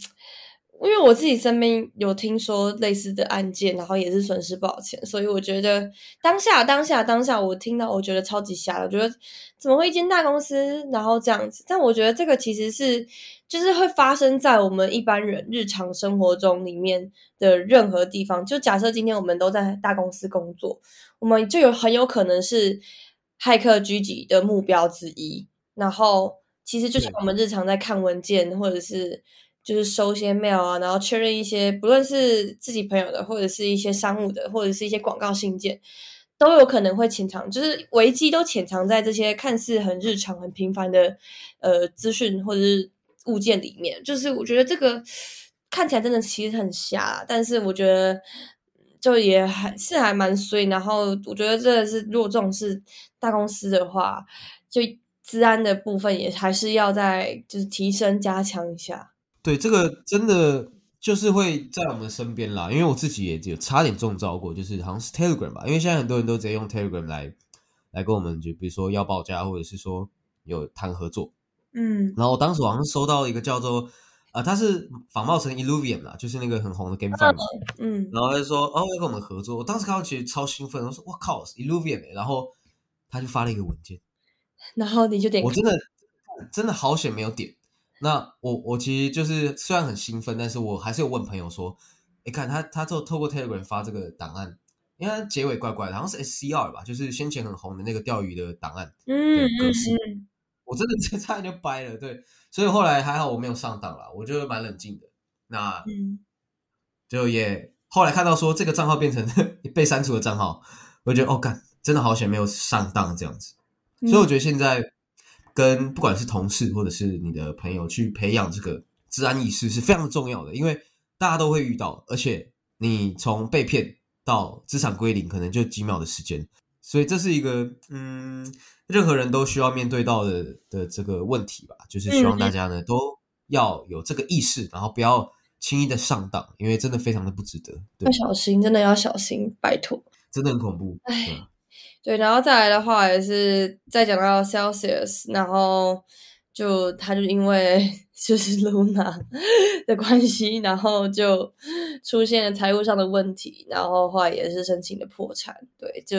[0.81, 5.91] 因为我自己身边有听说类似的案件，然后也是损失不少钱，所以我觉得
[6.23, 9.13] 当下当下当下，我听到我觉得超级瞎的，我觉得
[9.59, 11.65] 怎么会一间大公司然后这样子？
[11.67, 13.05] 但我觉得这个其实是
[13.49, 18.47] 就是会发生在我们一般人日常生活中里面的任何地方。
[18.47, 20.81] 就假设今天我们都在大公司工作，
[21.19, 22.79] 我们就有很有可能是
[23.43, 25.49] 骇客狙击的目标之一。
[25.75, 29.23] 然后其实就像我们日常在看文件，或者是
[29.63, 35.81] 就是收些 mail 啊，然后确认一些不论是自己朋友的，或者是一些商务的，或者是一些广告信件，
[36.37, 41.17] 都有可能会潜藏，就是危机都潜藏在这些看似很日常、很平凡的
[41.61, 42.91] 呃资讯或者是
[43.27, 44.03] 物件里面。
[44.05, 45.03] 就是我觉得这个
[45.71, 48.21] 看起来真的其实很瞎，但是我觉得。
[49.01, 52.83] 就也还是还蛮衰，然后我觉得真的是，如果这种是
[53.21, 54.27] 大公司的话，
[54.69, 54.83] 就
[55.23, 59.13] 治安的部分也还是要在就是提升加强一下。
[59.43, 60.71] 对，这个真的
[61.01, 67.35] 就是会在我们身边啦，因为我自己也有差点中招过，就是好像是 Telegram 吧，因为现在很多人都直接用 Telegram 来
[67.91, 70.09] 来跟我们就比如说要报价，或者是说
[70.45, 71.33] 有谈合作，
[71.73, 73.91] 嗯，然后我当时好像收到一个叫做。
[74.31, 77.43] 啊，他是仿冒成 Illuvium 啦，就是那个很红的 GameFi 嘛。
[77.79, 79.57] 嗯，然后他就说，哦，要跟我们合作。
[79.57, 82.13] 我当时看到其实超兴奋，我说，我靠，Illuvian！
[82.13, 82.47] 然后
[83.09, 83.99] 他就发了一个文件，
[84.77, 85.79] 然后你就点，我真的
[86.53, 87.55] 真的好险没有点。
[88.01, 91.77] 那我我其实就是虽然很兴奋，但是我还是有问朋友说，
[92.25, 94.59] 你看他他透透过 Telegram 发这个档案，
[94.97, 98.95] 因为结尾怪怪的，好像是 SCR 吧，就是先前很红的那个钓鱼的档案。
[99.07, 100.29] 嗯嗯嗯，
[100.65, 102.23] 我真的 差点就掰了，对。
[102.51, 105.07] 所以后来还好我没有上当了，我就蛮冷静的。
[105.49, 105.85] 那
[107.09, 109.27] 就也后来看到说这个账号变成
[109.75, 110.63] 被删除的账号，
[111.05, 113.55] 我觉得哦，干真的好险没有上当这样子。
[114.01, 114.83] 所以我觉得现在
[115.59, 120.81] 跟不管是同事或者是你的朋友去培养这个治安意识是非常重要的，因为
[121.19, 126.47] 大家都会遇到，而且你从被骗到资产归零可能就几秒的时间，
[126.81, 128.55] 所以这是一个嗯。
[128.89, 133.19] 任何人都需要面对到的的这个问题吧，就是希望大家呢都
[133.49, 137.75] 要有这个意识，然后不要轻易的上当，因为真的非常的不值得。
[137.99, 140.03] 要小心，真的要小心，拜托。
[140.33, 140.99] 真的很恐怖。
[141.03, 141.47] 哎，
[142.03, 146.03] 对，然后再来的话，也是再讲到 Celsius，然后
[146.53, 148.08] 就他就因为。
[148.27, 149.17] 就是 Luna
[149.87, 151.53] 的关系，然后就
[152.05, 155.55] 出现了财务上的问题，然后后来也是申请的破产。
[155.79, 156.19] 对，就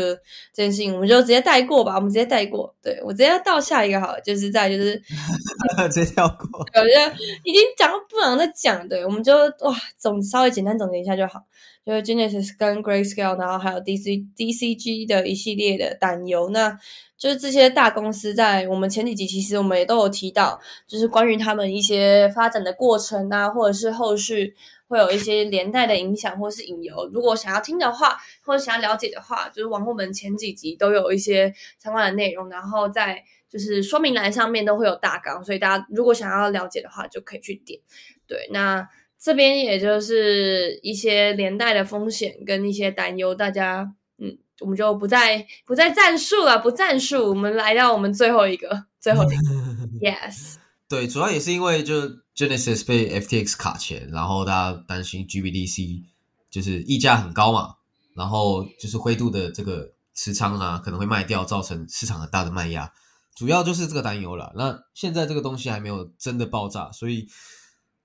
[0.54, 2.74] 这件事情，我们就直接带过吧，我们直接带过。
[2.82, 4.96] 对我直接到下一个好，了，就是在就是
[5.92, 8.88] 直接跳过，我觉得已经讲不能再讲。
[8.88, 11.44] 对，我们就哇总稍微简单总结一下就好。
[11.86, 16.78] 就是 Genesis 跟 Grayscale，然后还有 DC DCG 的一系列的担忧，那
[17.18, 24.54] 就是这些大公司在我们前几集其实我们也都有提到，就是关于他们一些发展的过程啊，或者是后续
[24.88, 27.10] 会有一些连带的影响或是引流。
[27.14, 37.80] 如果想要听的话，或者想要了解的话，就是往我们前几集都有一些相关的内容，然后在就是说明栏上面都会有大纲，所以大家如果想要了解的话，就可以去点。
[38.28, 38.88] 对，那。
[39.22, 43.86] 这边也就是一些连带的风险跟一些担忧，大家
[44.18, 49.34] 嗯，我们就不再不再战术了，不战术，我们来到我们最后一个，最后一个，
[50.00, 50.56] Yes，
[50.90, 52.02] 对，主要也是因为就
[52.36, 56.04] Genesis 被 FTX 卡钱，然后大家担心 GBDC
[56.50, 57.76] 就是溢价很高嘛，
[58.16, 62.92] 然后就是灰度的这个持仓啊可能会卖掉，造成市场很大的卖压，
[63.36, 64.52] 主要就是这个担忧了。
[64.58, 67.30] 那现在这个东西还没有真的爆炸，所以。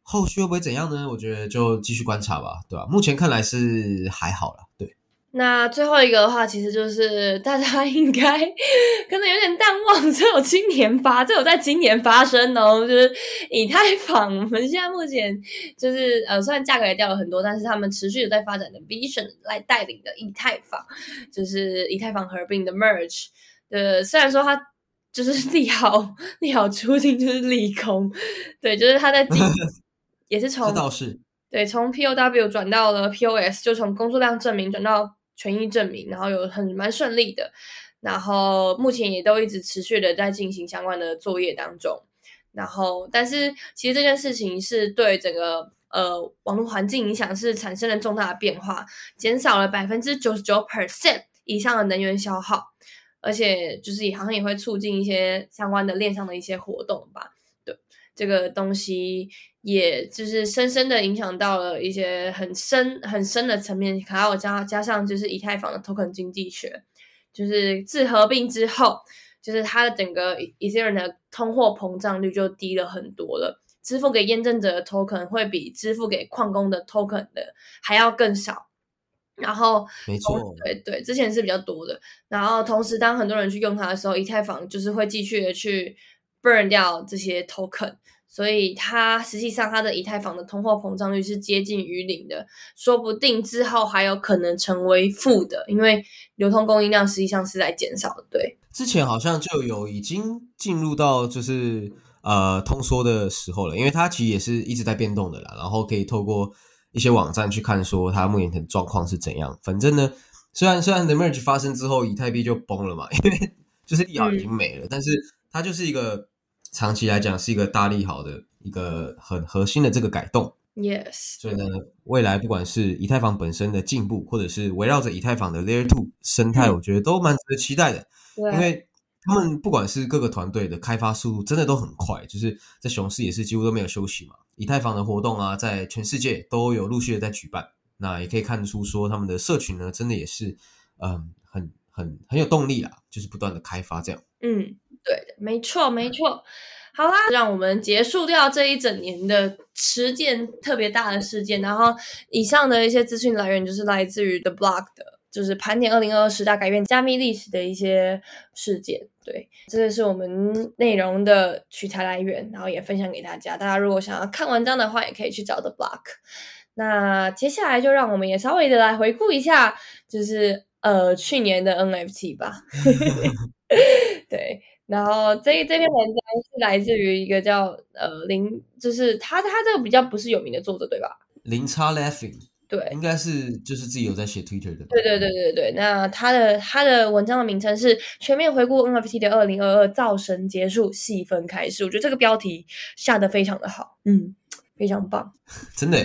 [0.07, 1.09] 后续会不会怎样呢？
[1.09, 2.85] 我觉得就继续观察吧，对吧？
[2.91, 4.99] 目前看来是还好了，对。
[5.37, 8.39] 那最后一个的话，其实就是大家 应该
[9.11, 12.87] 可能有点淡忘，只有今年发，只有在今年发生哦。
[12.87, 13.13] 就是
[13.51, 15.37] 以太坊，我们现在目前
[15.77, 20.81] 就是呃，虽然价格也掉了很多，但是他们持续有在发展的 Vision 来带领的以太坊，
[21.33, 23.27] 就是以太坊合并的 Merge
[23.71, 24.61] 呃，虽然说它
[25.13, 28.13] 就是 利好利好出尽就是利空，
[28.61, 29.41] 对，就是它在 今。
[30.29, 30.73] 也是从
[31.51, 37.53] 对从 POW 转到了 POS，就从工作量证明转到权益证明，然后有很蛮顺利的，
[38.01, 42.03] 然后目前也都一直持续的在进行相关的作业当中，
[42.53, 52.73] 然后但是其实这件事情是对整个呃网络环境影响是产生了重大的变化，减少了百分之九十九 percent 以上的能源消耗，
[53.21, 57.34] 而且就是好像也会促进一些相关的链上的一些活动吧。
[58.15, 59.29] 这个东西，
[59.63, 66.85] 也就是深深的影响到了一些很深很深的层面，还有加加上就是以太坊的 token 经济学，
[67.33, 69.01] 就是自合并之后，
[69.43, 78.69] 就是它的整个 Ethereum 的通货膨胀率就低了很多了，支付给验证者的 token 会比支付给矿工的 token 的还要更少，
[79.35, 85.97] 然后没错，对对，之前是比较多的，然后同时当很多人去用它的时候，以太坊就是会继续的去。
[86.45, 87.95] Burn 掉这些 token，
[88.29, 96.05] 所以它实际上它的以太坊的通货膨胀率是接近于零的，说不定之后还有可能成为负的，因为
[96.37, 98.25] 流通供应量实际上是在减少的。
[98.31, 101.91] 对，之前好像就有已经进入到就是
[102.23, 105.55] 呃通缩的时候了，因为它其实也是一直在变动的啦。
[105.57, 106.53] 然后可以透过
[106.93, 109.59] 一些网站去看说它目前的状况是怎样。
[109.63, 110.13] 反正呢，
[110.53, 113.53] 虽然虽然 the merge 发生之后，以太币就崩了嘛，因为
[113.87, 115.11] 就是利好已经没了，但是
[115.53, 116.29] 它就是一个
[116.75, 120.55] 长期来讲是一个大利好的一个很核心的这个改动。
[120.75, 121.65] Yes，所以呢，
[122.03, 128.05] 未来不管是以太坊本身的进步，或者是围绕着以太坊的 Layer Two 生态，我觉得都蛮值得期待的。
[128.35, 128.89] 对因为
[129.23, 134.35] 他们不管是各个团队的开发速度，真的都很快，就是在熊市也是几乎都没有休息嘛。
[134.57, 140.57] 以太坊的活动啊，在全世界都有陆续的在举办，那也可以看出说他们的社群呢，真的也是
[140.99, 144.21] 嗯很很很有动力啦，就是不断的开发这样。
[144.41, 146.43] 嗯，对的，没错，没错。
[146.97, 151.61] 好啦，让我们结束掉这一整年的十件特别大的事件。
[151.61, 151.93] 然后，
[152.31, 158.23] 以上的一些资讯来源就是来自于 The Block 的，就是盘点二零二二十大改变加密历史的一些
[158.55, 159.09] 事件。
[159.25, 163.57] 对，这个是我们内容的取材来源，然后也分享给大家。
[163.57, 166.03] 大家如果想要看文章的话，也可以去找 The Block。
[166.75, 169.77] 那接下来就让我们也稍微的来回顾一下，
[170.09, 172.63] 就是呃去年的 NFT 吧。
[174.29, 181.19] 对，然后这这篇文章是来自于一个叫呃林，就是他他这个比较不是有名的作者对吧？
[181.43, 182.35] 零差 Laughing
[182.67, 192.67] 对，应该是就是自己有在写 Twitter 的，对对对对对，那他的他的文章的名称是全面回顾 NFT 的二零二二造神结束细分开始，我觉得这个标题
[192.97, 194.35] 下的非常的好，嗯，
[194.77, 195.33] 非常棒。
[195.77, 195.99] 真的，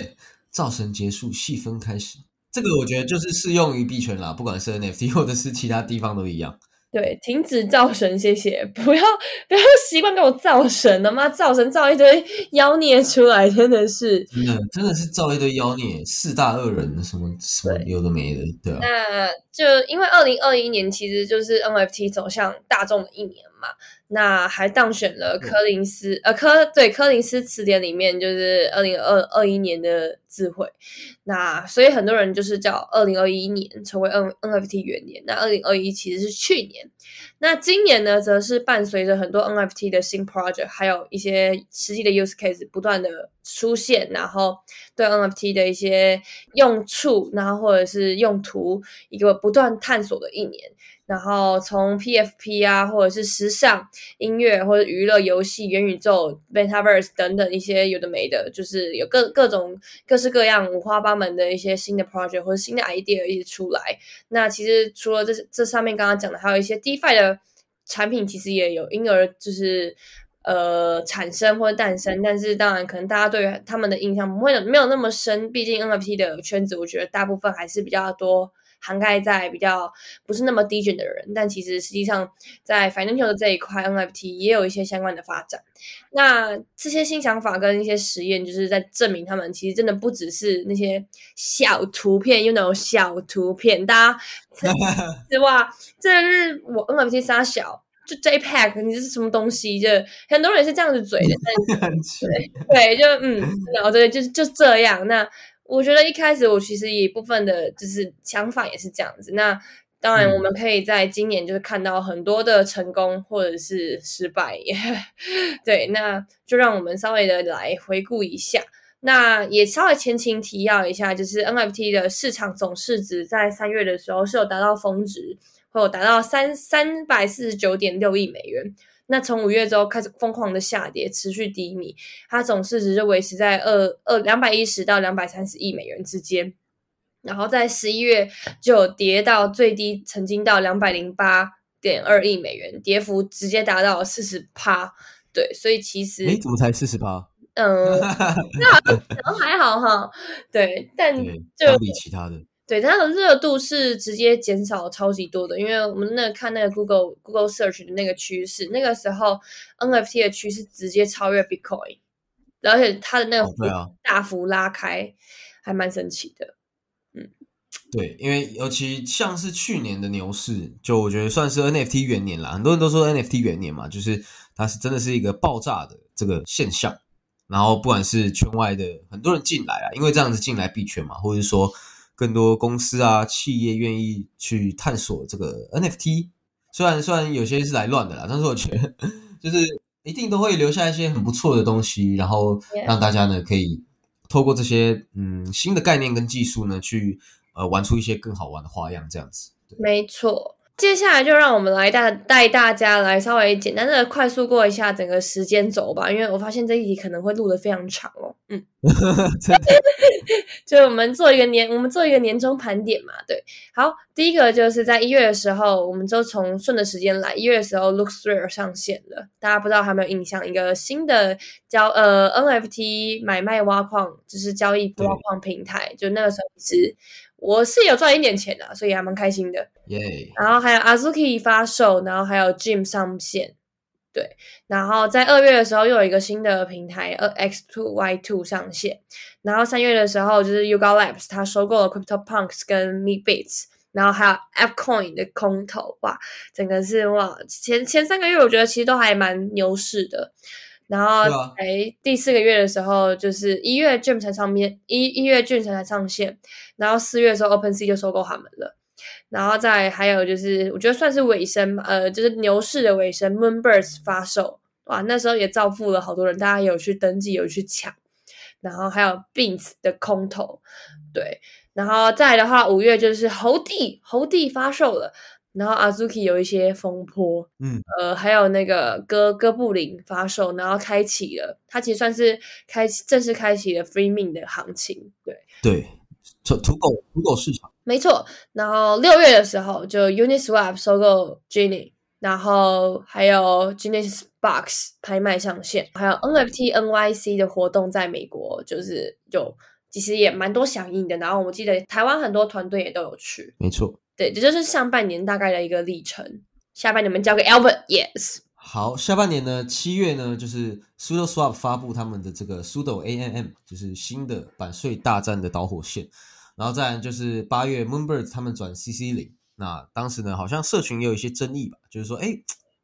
[0.50, 2.18] 造神结束，细分开始。
[2.52, 6.58] 这个我觉得就是适用于币圈啦，不管是 NFT 或者是其他地方都一样。
[6.92, 8.64] 对，停止造神，谢谢！
[8.74, 9.02] 不要
[9.48, 14.24] 不要习惯给我造神了妈造神造一堆妖孽出来，真的是。
[14.24, 23.68] 真的真的是造一堆妖孽，四大恶人什么什么有的没的，对啊，那就因为二零二一年其实就是 NFT 走向大众的一年嘛，
[24.08, 30.66] 那还当选了柯林斯、呃柯对柯林斯词典里面就是二零二二一年的智慧，
[31.24, 36.88] 那所以很多人就是叫二零二一年成为 N NFT 元年，那二零二一其实是去年，
[37.38, 44.56] 那今年呢则是伴随着很多 NFT 的新 project，还有一些实际的 use case 不断的出现，然后
[44.94, 46.22] 对 NFT 的一些
[46.54, 50.70] 用处，然后或者是用途一个不断探索的一年。
[51.10, 53.84] 然后从 PFP 啊，或者是时尚、
[54.18, 63.80] 音乐或者娱乐、游戏、元宇宙、Metaverse 等等一些有的没的，就是有各各种各式各样五花八门的一些新的 project 或者新的 idea 一直出来。
[64.28, 67.40] 那其实除了这这上面刚刚讲的，还有一些 DeFi 的
[67.86, 69.96] 产品，其实也有因而就是
[70.44, 72.22] 呃产生或者诞生。
[72.22, 78.52] 但是当然，可能大家对他们的印象不会没有那么深，毕竟 NFT 的圈子，我觉得大部分还是比较多。
[78.80, 79.92] 涵盖在比较
[80.26, 82.28] 不是那么低卷的人，但其实实际上
[82.64, 85.62] 在 financial 的这一块 NFT 也有一些相关的发展。
[86.12, 91.04] 那这些新想法跟一些实验，就是在证明他们其实真的不只是那些
[91.36, 94.18] 小图片，you know 小图片，大家
[95.30, 95.70] 是吧？
[96.00, 97.84] 这是我 NFT 杀小。
[98.06, 99.78] 就 JPEG，你这是什么东西？
[99.78, 99.88] 就
[100.28, 101.28] 很多人是这样子嘴的，
[101.78, 101.78] 但
[102.68, 103.38] 对对，就嗯，
[103.72, 105.06] 然后对，就是就这样。
[105.06, 105.22] 那
[105.70, 109.32] 我觉得一开始我其实一部分的就是想法也是这样子。
[109.32, 109.58] 那
[110.00, 114.58] 当然，我们可以在今年就是看到很多的成功或者是失败，
[115.64, 118.62] 对，那就让我们稍微的来回顾一下。
[119.00, 125.36] 那也稍微前情提要一下，就是 NFT 的市场总市值在三月的时候是有达到峰值，
[125.70, 128.74] 会有达到三三百四十九点六亿美元。
[129.10, 131.94] 那从五月之后开始疯狂的下跌，持续低迷，
[132.28, 136.54] 它总市值就维持在二二两百一十到两百三十亿美元之间。
[137.22, 138.30] 然后在十一月
[138.62, 144.94] 就跌到最低，曾经到两百零八点二亿美元，跌幅直接达到四十趴。
[145.32, 147.28] 对，所以其实诶，怎么才四十趴？
[147.54, 147.98] 嗯，
[148.58, 148.80] 那好
[149.24, 150.10] 像还好哈。
[150.52, 151.14] 对，但，
[151.56, 152.36] 就相比其他的，
[152.70, 159.40] 对它的热度是直接减少超级多的，因为我们那看那个 Google Google Search 的那个趋势，那个时候
[159.80, 161.98] NFT 的趋势直接超越 Bitcoin，
[162.62, 165.12] 而且它的那个大幅拉开，
[165.64, 166.54] 还蛮神奇的。
[167.14, 167.28] 嗯
[167.90, 172.52] 对，因为尤其像是去年的牛市，就我觉得算是 NFT 元年啦。
[172.52, 176.96] 很多人都说 NFT 元年嘛，就是它是真的是一个爆炸的这个现象。
[177.48, 181.72] 然后不管是圈外的很多人进来啊，因为这样子进来币圈嘛，或者是说
[182.20, 186.28] 更多公司啊、企业愿意去探索这个 NFT。
[186.70, 188.94] 虽然虽然有些是来乱的啦，但是我觉得
[189.40, 189.56] 就是
[190.02, 193.82] 一定都会留下一些很不错的东西，然后让大家呢可以
[194.28, 197.18] 透过这些嗯新的概念跟技术呢去
[197.54, 199.52] 呃玩出一些更好玩的花样，这样子。
[199.78, 208.34] 没错，接下来就让我们来带带大家来稍微简单的快速过一下整个时间轴吧，因为我发现这一集可能会录的非常长哦。
[208.48, 208.64] 嗯，
[210.64, 213.12] 就我们做一个年，我们做一个年终盘点嘛。
[213.28, 220.48] 对，好，第一个就是在一月的时候，我们就从顺的时间来，一月的时候，Look Through 上线了，大家不知道还有没有印象？
[220.48, 221.36] 一个新的
[221.68, 226.96] 交呃 NFT 买卖挖矿，就是交易挖矿平台，就那个时候其实
[227.40, 229.66] 我是有赚一点钱的，所以还蛮开心的。
[229.86, 230.30] 耶！
[230.36, 233.56] 然后还有 Azuki 发售，然后还有 Jim 上线。
[234.12, 234.36] 对，
[234.66, 239.00] 然后在二月的时候又有一个新的平台，呃，X Two Y Two 上线。
[239.42, 246.18] 然后三月的时候就是 Yuga Labs，它收购了 Crypto Punks 跟 Meatbits，然后还有 AppCoin 的空投，哇，
[246.52, 250.32] 整个是哇，前前三个月我觉得其实都还蛮牛市的。
[250.90, 251.22] 然后
[251.56, 256.36] 哎，第四个月的时候就是一月 Jam 才上面，一一月 Jam 才上线，
[256.74, 258.76] 然后四月的时候 OpenSea 就收购他们了。
[259.28, 267.94] 然后再还有就是，我觉得算是尾声，呃，就是牛市的尾声，Moonbirds 发售，哇，那时候也造富了好多人，大家有去登记，有去抢，
[268.60, 270.60] 然后还有 Beans 的空投，
[271.14, 271.40] 对，
[271.72, 275.12] 然后再的话，五月就是猴帝，猴帝发售了，
[275.52, 285.86] 然后 Azuki 有一些风波，嗯，呃，还有那个哥哥布林发售，然后开启了，它其实算是开正式开启了 Free Min 的行情，对，对。
[286.42, 288.24] 土土狗土狗市场，没错。
[288.52, 299.54] 然后六月的时候，就 Uniswap 收购 Genie，然后还有 Genius Box 拍卖上线，还有 NFT NYC 的活动在美国，就是有
[299.90, 301.16] 其实也蛮多响应的。
[301.18, 304.00] 然后我记得台湾很多团队也都有去，没错。
[304.20, 306.42] 对，这就是上半年大概的一个历程。
[306.74, 308.40] 下半年我们交给 Albert，Yes。
[308.54, 316.06] 好，下半年呢，七月呢，就是 SudoSwap 发布他们的这个 Sudo AMM，就是新的版税大战的导火线。
[316.54, 322.28] 然后再来就是八月 Moonbirds 他们转 CC 零，那当时呢好像社群也有一些争议吧，就是说，哎，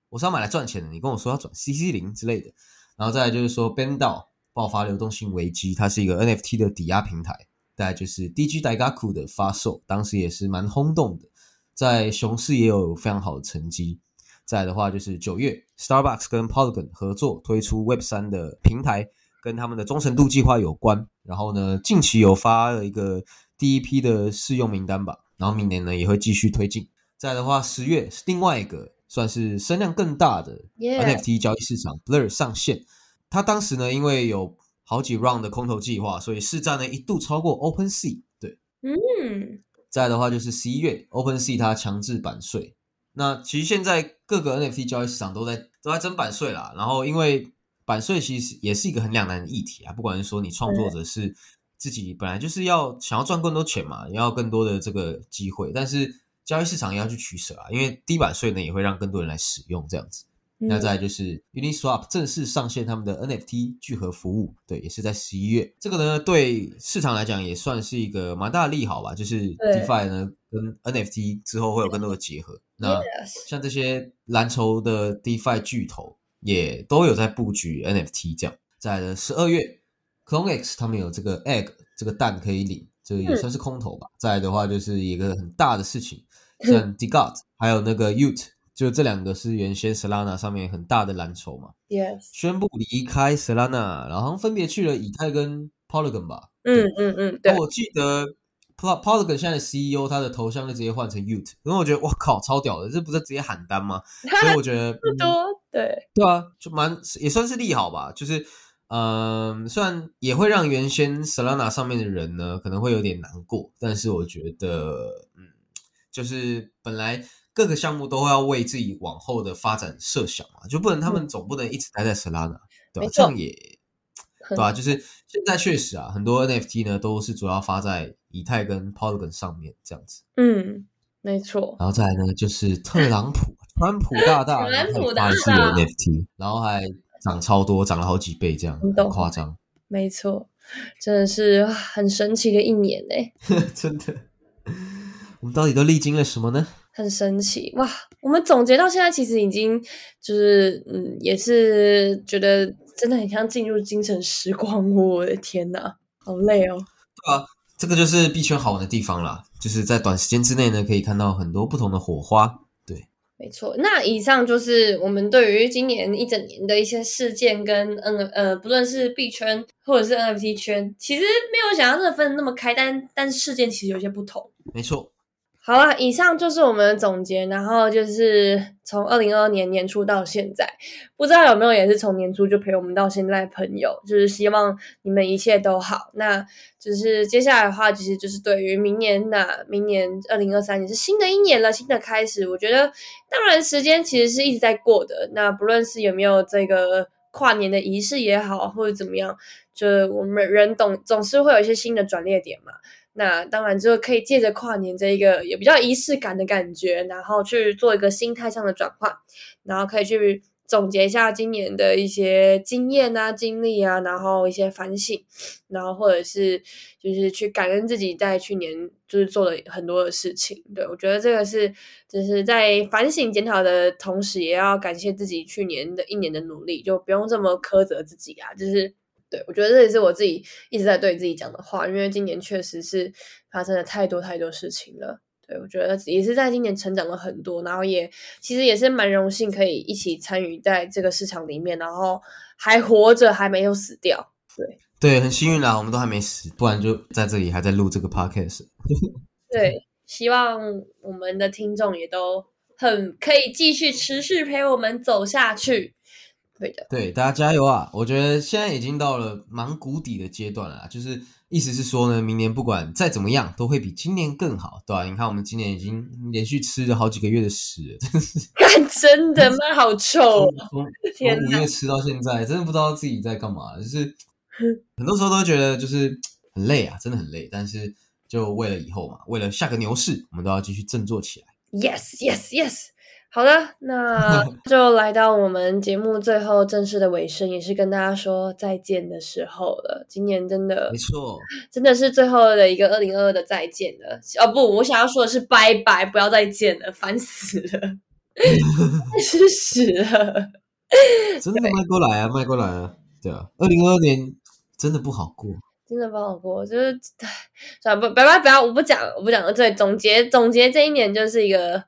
[0.08, 2.50] 我是要买来赚钱的，你跟我说要转 CC 零之类的。
[2.96, 4.24] 然后再来就是说 b a n d a
[4.54, 7.46] 爆发流动性危机，它是一个 NFT 的抵押平台。
[7.76, 11.28] 再来就是 DG Daigaku 的发售，当时也是蛮轰动的，
[11.74, 14.00] 在熊市也有非常好的成绩。
[14.44, 19.08] 再来的话就是九月 Starbucks 跟 Polygon 合作推出 Web 三的平台，
[19.42, 21.06] 跟他们的忠诚度计划有关。
[21.22, 23.22] 然后呢，近期有发了一个。
[23.58, 26.86] 第一批的试用名单吧，然后明年呢也会继续推进。
[27.16, 32.84] 再的话，十月是另外一个算是声量更大的 NFT 交易市场 Blur 上线。
[33.30, 38.22] 它当时呢因为有好几 round 的空投计划，所以市占呢一度超过 OpenSea。
[38.40, 39.62] 对，嗯。
[39.90, 42.74] 再的话就是十一月 OpenSea 它强制版税。
[43.12, 46.72] 那其实现在各个 NFT 交易市场都在都在征版税啦。
[46.76, 47.52] 然后因为
[47.84, 51.34] 版税其实也是一个很两难的议题啊，不管是说你创作者是。
[51.78, 60.24] 自己本来就是要想要赚更多钱嘛，也要更多的这个机会，但是交易市场也要去取舍啊，因为低版税呢也会让更多人来使用这样子。
[60.58, 65.74] 那再就是 Uniswap 正式上线他们的 NFT 聚合服务，对，也是在十一月。
[65.78, 72.60] 这个呢对市场来讲也算是一个蛮大的利好吧，就是 DeFi 呢跟 NFT 之后会有更多的结合。
[72.76, 73.00] 那
[73.48, 78.56] 像这些蓝筹的 DeFi 巨头也都有在布局 NFT 这样。
[78.78, 79.80] 在的十二月。
[80.28, 84.08] CloneX 他们有这个 egg 这个蛋可以领，这个也算是空投吧。
[84.18, 86.24] 再来的话就是一个很大的事情，
[86.64, 91.70] 像 DeGot 还有那个 Ute，就这两个是原先 Solana 上面很大的蓝筹嘛。
[91.88, 96.50] Yes，宣布离开 Solana，然后分别去了以太跟 Polygon 吧。
[96.62, 97.56] 嗯嗯嗯，对。
[97.58, 98.24] 我记得
[98.76, 104.02] Polygon 现在的 CEO 他的头像就直接换成 Ute，因为我觉得哇靠，超屌的，这不是直接喊单吗？
[104.42, 108.46] 所以我觉得不多，对对啊，就蛮也算是利好吧，就是。
[108.88, 115.42] 嗯，虽然也会让原先 Solana 上面的人呢可能会有点难过，但是我觉得，嗯，
[116.12, 117.24] 就是本来
[117.56, 122.60] 各个项目都要为自己往后的发展设想嘛，就不能他们总不能一直待在 Solana，
[122.92, 123.10] 对吧？
[123.10, 123.50] 这样也
[124.50, 124.70] 对吧？
[124.70, 130.22] 就是现在确实啊，很多 NFT 呢都是主要发在以太跟 Polygon 上面这样子。
[130.36, 130.86] 嗯，
[131.22, 131.76] 没错。
[131.80, 136.82] 然后再来呢，就是特朗普， 川普大大，川普大大，NFT，然后还。
[137.18, 139.56] 涨超多，涨了好几倍，这样很夸张。
[139.88, 140.48] 没错，
[141.00, 143.14] 真的是很神奇的一年呢。
[143.74, 144.14] 真的，
[145.40, 146.68] 我们到底都历经了什么呢？
[146.96, 147.86] 很神奇哇！
[148.22, 149.78] 我们总结到现在，其实已经
[150.22, 152.66] 就是嗯，也是觉得
[152.96, 155.16] 真的很像进入精神时光屋。
[155.16, 155.94] 我的天哪，
[156.24, 156.78] 好累哦。
[156.78, 157.44] 对啊，
[157.76, 162.60] 这个就是币圈好玩的地方啦，就是在短时间之内呢，可以看到很多不同的火花。
[162.86, 162.96] 对
[163.36, 174.50] 没错，那以上就是我们对于今年一整年的一些事件跟嗯呃，不论是币圈或者是 NFT 圈，其实没有想象的分那么开，但但是事件其实有些不同。
[174.72, 175.12] 没错。
[175.66, 177.44] 好了，以上就是我们的总结。
[177.46, 180.64] 然后就是从二零二二年年初到现在，
[181.16, 186.12] 不知道有没有也是从年初就陪我们到现在的朋友，就是希望你们一切都好。
[186.14, 186.46] 那
[186.78, 192.48] 就是接下来的话，其实就是对于明年，那明年二零二三年是新的一年了，新的开始。
[192.48, 192.92] 我觉得，
[193.28, 195.28] 当然时间其实是一直在过的。
[195.34, 199.36] 那不论是有没有这个跨年的仪式也好，或者怎么样，
[199.74, 202.72] 就是我们人总总是会有一些新的转捩点嘛。
[203.18, 209.10] 那当然就可以借着跨年这一个也比较仪式感的感觉，然后去做一个心态上的转换，
[209.64, 215.24] 然后可以去总结一下今年的一些经验啊、经历啊，然后一些反省，
[215.68, 216.62] 然后或者是
[217.00, 220.62] 就是去感恩自己在去年就是做了很多的事情。
[220.74, 221.72] 对我觉得这个是
[222.08, 228.94] 就是在反省检讨的同时，也要感谢自己去年的一年的努力，就不用这么苛责自己啊，就是。
[229.28, 233.12] 对，我觉得这也是我自己一直在对自己讲的话，因为今年确实是
[233.50, 235.20] 发生了太多太多事情了。
[235.48, 238.10] 对我觉得也是在今年成长了很多，然后也
[238.40, 242.20] 其实也是蛮荣幸可以一起参与在这个市场里面，然后
[242.56, 244.32] 还活着，还没有死掉。
[244.56, 248.66] 对对，很幸运啦，我们都还没死，不然就在这里还在录这个 podcast。
[249.50, 250.60] 对，希望
[251.00, 252.44] 我们的听众也都
[252.78, 255.95] 很可以继续持续陪我们走下去。
[256.58, 257.90] 对的，对大家加油啊！
[257.92, 265.04] 我觉得现在已经到了蛮谷底的阶段了，就是意思是说呢，明年不管再怎么样，都会比今年更好，对吧？
[265.04, 268.40] 你看我们今年已经连续吃了好几个月的屎，真是，
[269.00, 269.56] 真的吗？
[269.74, 270.50] 好臭！
[270.70, 270.86] 从
[271.16, 274.14] 从五月吃到现在，真的不知道自己在干嘛，就是
[274.96, 276.18] 很多时候都觉得就是
[276.54, 277.48] 很累啊，真的很累。
[277.52, 277.94] 但是
[278.26, 281.46] 就为了以后嘛，为了下个牛市，我们都要继续振作起来。
[281.72, 282.86] Yes, yes, yes.
[283.36, 290.06] 好的，那 就来到我们节目最后正式的尾声，也是跟大家说再见的时候了。
[290.08, 291.38] 今年真的没错，
[291.70, 294.18] 真的是最后的一个二零二二的再见了。
[294.42, 297.80] 哦不，我想要说的是拜拜，不要再见了，烦死了，
[299.22, 300.48] 吃屎了。
[301.38, 304.18] 真的迈过来啊，迈过来啊，对啊，二零二二年
[304.78, 305.50] 真的不好过，
[305.86, 306.98] 真的不好过，就是
[307.82, 309.52] 算了，不，拜拜，不要，我不讲，我不讲了。
[309.52, 311.84] 对，总结总结这一年就是一个。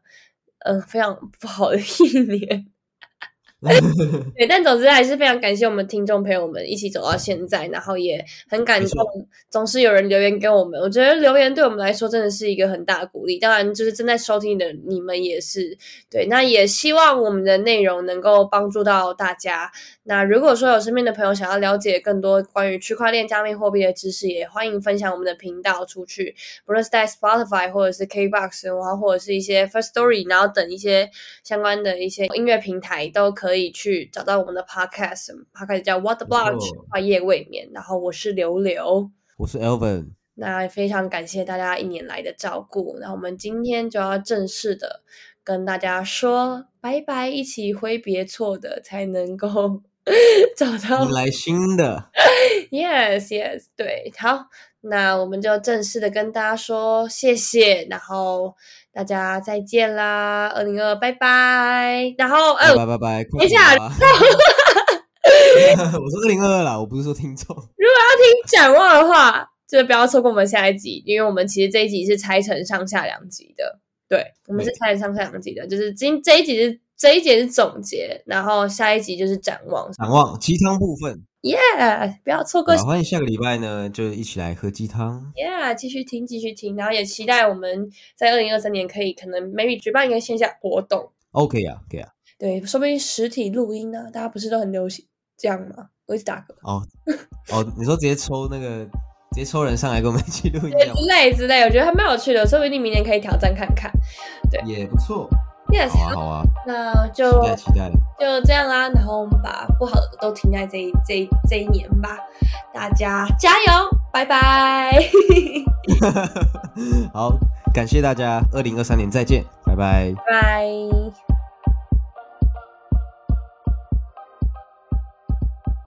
[0.61, 2.67] 嗯，非常不好的一年。
[4.37, 10.81] 对，但总之还是非常感谢我们听众朋友们一起走到现在，然后也很感动，总是有人留言给我们。
[10.81, 13.37] 我觉得留言对我们来说真的是一个很大的鼓励。
[13.37, 15.77] 当然，就是正在收听的你们也是
[16.09, 16.27] 对。
[16.27, 19.73] 那也希望我们的内容能够帮助到大家。
[20.05, 31.11] 那如果说有身边的朋友想要了解更多关于区块链、加密货币的知识，也欢迎分享我们的频道出去，不论是在 Spotify 或者是 KBox，然后或者是一些 First Story，然后等一些
[31.43, 33.48] 相关的一些音乐平台都可以。
[33.49, 37.71] 可以去找到我们的 podcast，podcast 叫 What the Block，跨夜未眠。
[37.73, 40.11] 然后我是刘刘，我是 Elvin。
[40.35, 42.99] 那非常感谢大家一年来的照顾。
[43.01, 45.03] 那我们今天就要正式的
[45.43, 49.81] 跟大家说拜拜，一起挥别错的，才能够
[50.55, 52.11] 找到来新的。
[52.71, 54.45] Yes，Yes，对，好，
[54.81, 58.55] 那我们就正式的跟大家说谢谢，然后。
[58.91, 62.13] 大家再见啦，二零二，拜拜。
[62.19, 63.75] 然后，拜拜拜拜，等一下，
[65.95, 67.55] 我说二零二二啦，我不是说听众。
[67.55, 73.79] 如果要听展望的话，就不要错过我们下一集，因为我们其实这一集是拆成上下两集的。
[74.09, 81.23] 对，我们是拆成上下两集的，就是今这一集是这一节是总结，然后下一集就是展望，展望鸡汤部分。
[81.41, 82.77] Yeah，不要错过。
[82.79, 85.33] 欢迎下个礼拜呢，就一起来喝鸡汤。
[85.37, 91.13] Yeah，继续听，继续听，然后也期待我们在二零二三年可以可能 maybe 举办一个线下活动。
[91.31, 92.09] OK 啊，OK 啊。
[92.39, 95.91] 对，说不定实体录音呢，大家不是都很流行这样吗？
[96.07, 96.55] 我一直打嗝。
[96.63, 96.83] 哦
[97.53, 98.85] 哦，你说直接抽那个，
[99.33, 103.93] 直接抽人上来跟我们一起录音，之类之类，我觉得还蛮有趣的，说不定明年可以挑战看看。
[104.51, 105.31] 对，也不错。
[105.71, 108.89] Yes，好啊，好啊，那就期待期待，就这样啦。
[108.89, 112.17] 然后我们把不好的都停在这这这一年吧。
[112.73, 114.93] 大家加油，拜拜。
[117.13, 117.37] 好，
[117.75, 121.28] 感谢大家，二零二三年再见，拜拜，拜。